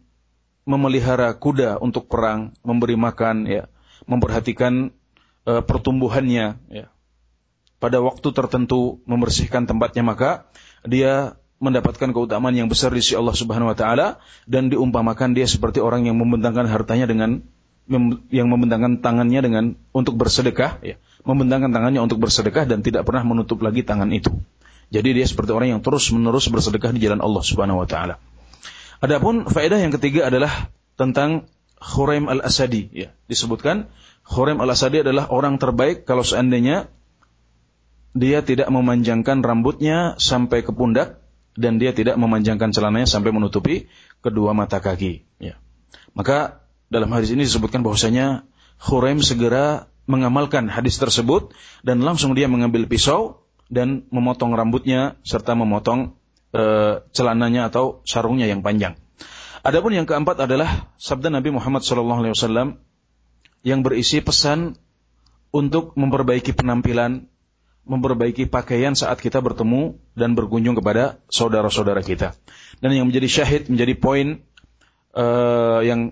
memelihara 0.61 1.33
kuda 1.33 1.81
untuk 1.81 2.05
perang, 2.05 2.53
memberi 2.61 2.93
makan, 2.93 3.49
ya, 3.49 3.65
memperhatikan 4.05 4.93
uh, 5.49 5.65
pertumbuhannya, 5.65 6.61
ya, 6.69 6.85
pada 7.81 7.97
waktu 7.97 8.29
tertentu 8.29 9.01
membersihkan 9.09 9.65
tempatnya 9.65 10.05
maka 10.05 10.45
dia 10.85 11.37
mendapatkan 11.57 12.13
keutamaan 12.13 12.53
yang 12.53 12.69
besar 12.69 12.93
di 12.93 13.01
sisi 13.01 13.17
Allah 13.17 13.33
Subhanahu 13.33 13.73
wa 13.73 13.77
taala 13.77 14.07
dan 14.45 14.69
diumpamakan 14.69 15.33
dia 15.33 15.49
seperti 15.49 15.81
orang 15.81 16.05
yang 16.05 16.17
membentangkan 16.17 16.69
hartanya 16.69 17.09
dengan 17.09 17.41
yang 18.29 18.51
membentangkan 18.51 19.01
tangannya 19.01 19.39
dengan 19.41 19.63
untuk 19.95 20.19
bersedekah 20.19 20.83
ya, 20.83 21.01
membentangkan 21.27 21.75
tangannya 21.75 21.99
untuk 21.99 22.23
bersedekah 22.23 22.63
dan 22.63 22.79
tidak 22.79 23.03
pernah 23.03 23.27
menutup 23.27 23.59
lagi 23.59 23.83
tangan 23.83 24.07
itu. 24.15 24.31
Jadi 24.87 25.19
dia 25.19 25.27
seperti 25.27 25.51
orang 25.51 25.77
yang 25.77 25.81
terus-menerus 25.83 26.47
bersedekah 26.47 26.95
di 26.95 27.03
jalan 27.03 27.19
Allah 27.19 27.43
Subhanahu 27.43 27.83
wa 27.83 27.87
taala. 27.87 28.23
Adapun 29.03 29.43
faedah 29.43 29.83
yang 29.83 29.91
ketiga 29.91 30.31
adalah 30.31 30.71
tentang 30.95 31.51
Khuraim 31.77 32.31
al-Asadi 32.31 32.89
ya. 32.95 33.11
Disebutkan 33.27 33.91
Khuraim 34.23 34.63
al-Asadi 34.63 35.03
adalah 35.03 35.27
orang 35.27 35.59
terbaik 35.59 36.07
kalau 36.07 36.23
seandainya 36.23 36.87
dia 38.17 38.41
tidak 38.41 38.71
memanjangkan 38.71 39.43
rambutnya 39.43 40.15
sampai 40.17 40.65
ke 40.65 40.71
pundak 40.73 41.21
dan 41.53 41.77
dia 41.77 41.91
tidak 41.91 42.15
memanjangkan 42.17 42.71
celananya 42.71 43.05
sampai 43.05 43.35
menutupi 43.35 43.91
kedua 44.23 44.55
mata 44.55 44.79
kaki. 44.79 45.27
Ya. 45.37 45.59
Maka 46.17 46.65
dalam 46.87 47.11
hadis 47.11 47.35
ini 47.35 47.43
disebutkan 47.45 47.83
bahwasanya 47.83 48.47
Khuraim 48.81 49.21
segera 49.21 49.91
mengamalkan 50.07 50.71
hadis 50.71 50.97
tersebut 50.97 51.51
dan 51.83 51.99
langsung 52.01 52.33
dia 52.33 52.47
mengambil 52.47 52.87
pisau 52.87 53.43
dan 53.67 54.07
memotong 54.09 54.55
rambutnya 54.55 55.19
serta 55.27 55.53
memotong 55.53 56.15
e, 56.55 56.63
celananya 57.11 57.67
atau 57.67 58.01
sarungnya 58.07 58.47
yang 58.47 58.63
panjang. 58.63 58.95
Adapun 59.67 59.91
yang 59.91 60.07
keempat 60.07 60.47
adalah 60.47 60.87
sabda 60.95 61.27
Nabi 61.27 61.51
Muhammad 61.51 61.83
SAW 61.83 62.79
yang 63.67 63.79
berisi 63.83 64.23
pesan 64.23 64.79
untuk 65.51 65.91
memperbaiki 65.99 66.55
penampilan 66.55 67.27
memperbaiki 67.87 68.51
pakaian 68.51 68.93
saat 68.93 69.19
kita 69.23 69.39
bertemu 69.39 69.95
dan 70.11 70.35
berkunjung 70.35 70.75
kepada 70.75 71.23
saudara-saudara 71.31 72.03
kita. 72.03 72.35
Dan 72.83 72.91
yang 72.93 73.07
menjadi 73.07 73.27
syahid, 73.31 73.71
menjadi 73.71 73.95
poin 73.95 74.43
uh, 75.15 75.79
yang 75.81 76.11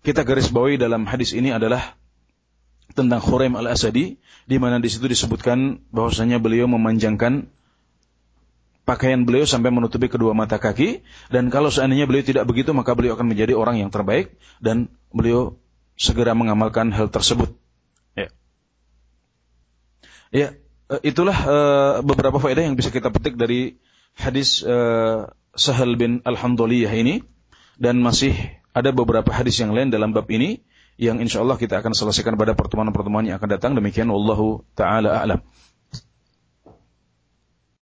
kita 0.00 0.24
garis 0.24 0.48
bawahi 0.48 0.80
dalam 0.80 1.04
hadis 1.04 1.36
ini 1.36 1.52
adalah 1.52 1.96
tentang 2.94 3.20
Khuraim 3.20 3.58
al-Asadi, 3.58 4.16
di 4.46 4.56
mana 4.56 4.78
di 4.78 4.88
situ 4.88 5.10
disebutkan 5.10 5.82
bahwasanya 5.90 6.38
beliau 6.38 6.70
memanjangkan 6.70 7.50
pakaian 8.86 9.26
beliau 9.26 9.48
sampai 9.48 9.74
menutupi 9.74 10.06
kedua 10.06 10.32
mata 10.32 10.62
kaki, 10.62 11.02
dan 11.28 11.50
kalau 11.50 11.68
seandainya 11.74 12.06
beliau 12.06 12.22
tidak 12.22 12.46
begitu, 12.46 12.70
maka 12.70 12.94
beliau 12.94 13.18
akan 13.18 13.34
menjadi 13.34 13.58
orang 13.58 13.82
yang 13.82 13.90
terbaik, 13.90 14.38
dan 14.62 14.88
beliau 15.10 15.58
segera 15.98 16.32
mengamalkan 16.32 16.94
hal 16.94 17.10
tersebut. 17.10 17.52
Ya, 20.34 20.58
eh, 20.90 21.00
itulah 21.06 21.38
uh, 21.46 21.94
beberapa 22.02 22.42
faedah 22.42 22.66
yang 22.66 22.74
bisa 22.74 22.90
kita 22.90 23.06
petik 23.14 23.38
dari 23.38 23.78
hadis 24.18 24.66
uh, 24.66 25.30
Sahal 25.54 25.94
bin 25.94 26.26
Alhamdulillah 26.26 26.90
ini 26.90 27.22
dan 27.78 28.02
masih 28.02 28.34
ada 28.74 28.90
beberapa 28.90 29.30
hadis 29.30 29.62
yang 29.62 29.70
lain 29.70 29.94
dalam 29.94 30.10
bab 30.10 30.26
ini 30.34 30.66
yang 30.94 31.18
insya 31.18 31.42
Allah 31.42 31.58
kita 31.58 31.82
akan 31.82 31.90
selesaikan 31.90 32.38
pada 32.38 32.54
pertemuan-pertemuan 32.54 33.26
yang 33.26 33.36
akan 33.42 33.50
datang. 33.50 33.72
Demikian 33.74 34.06
wallahu 34.10 34.62
taala 34.78 35.18
a'lam. 35.18 35.42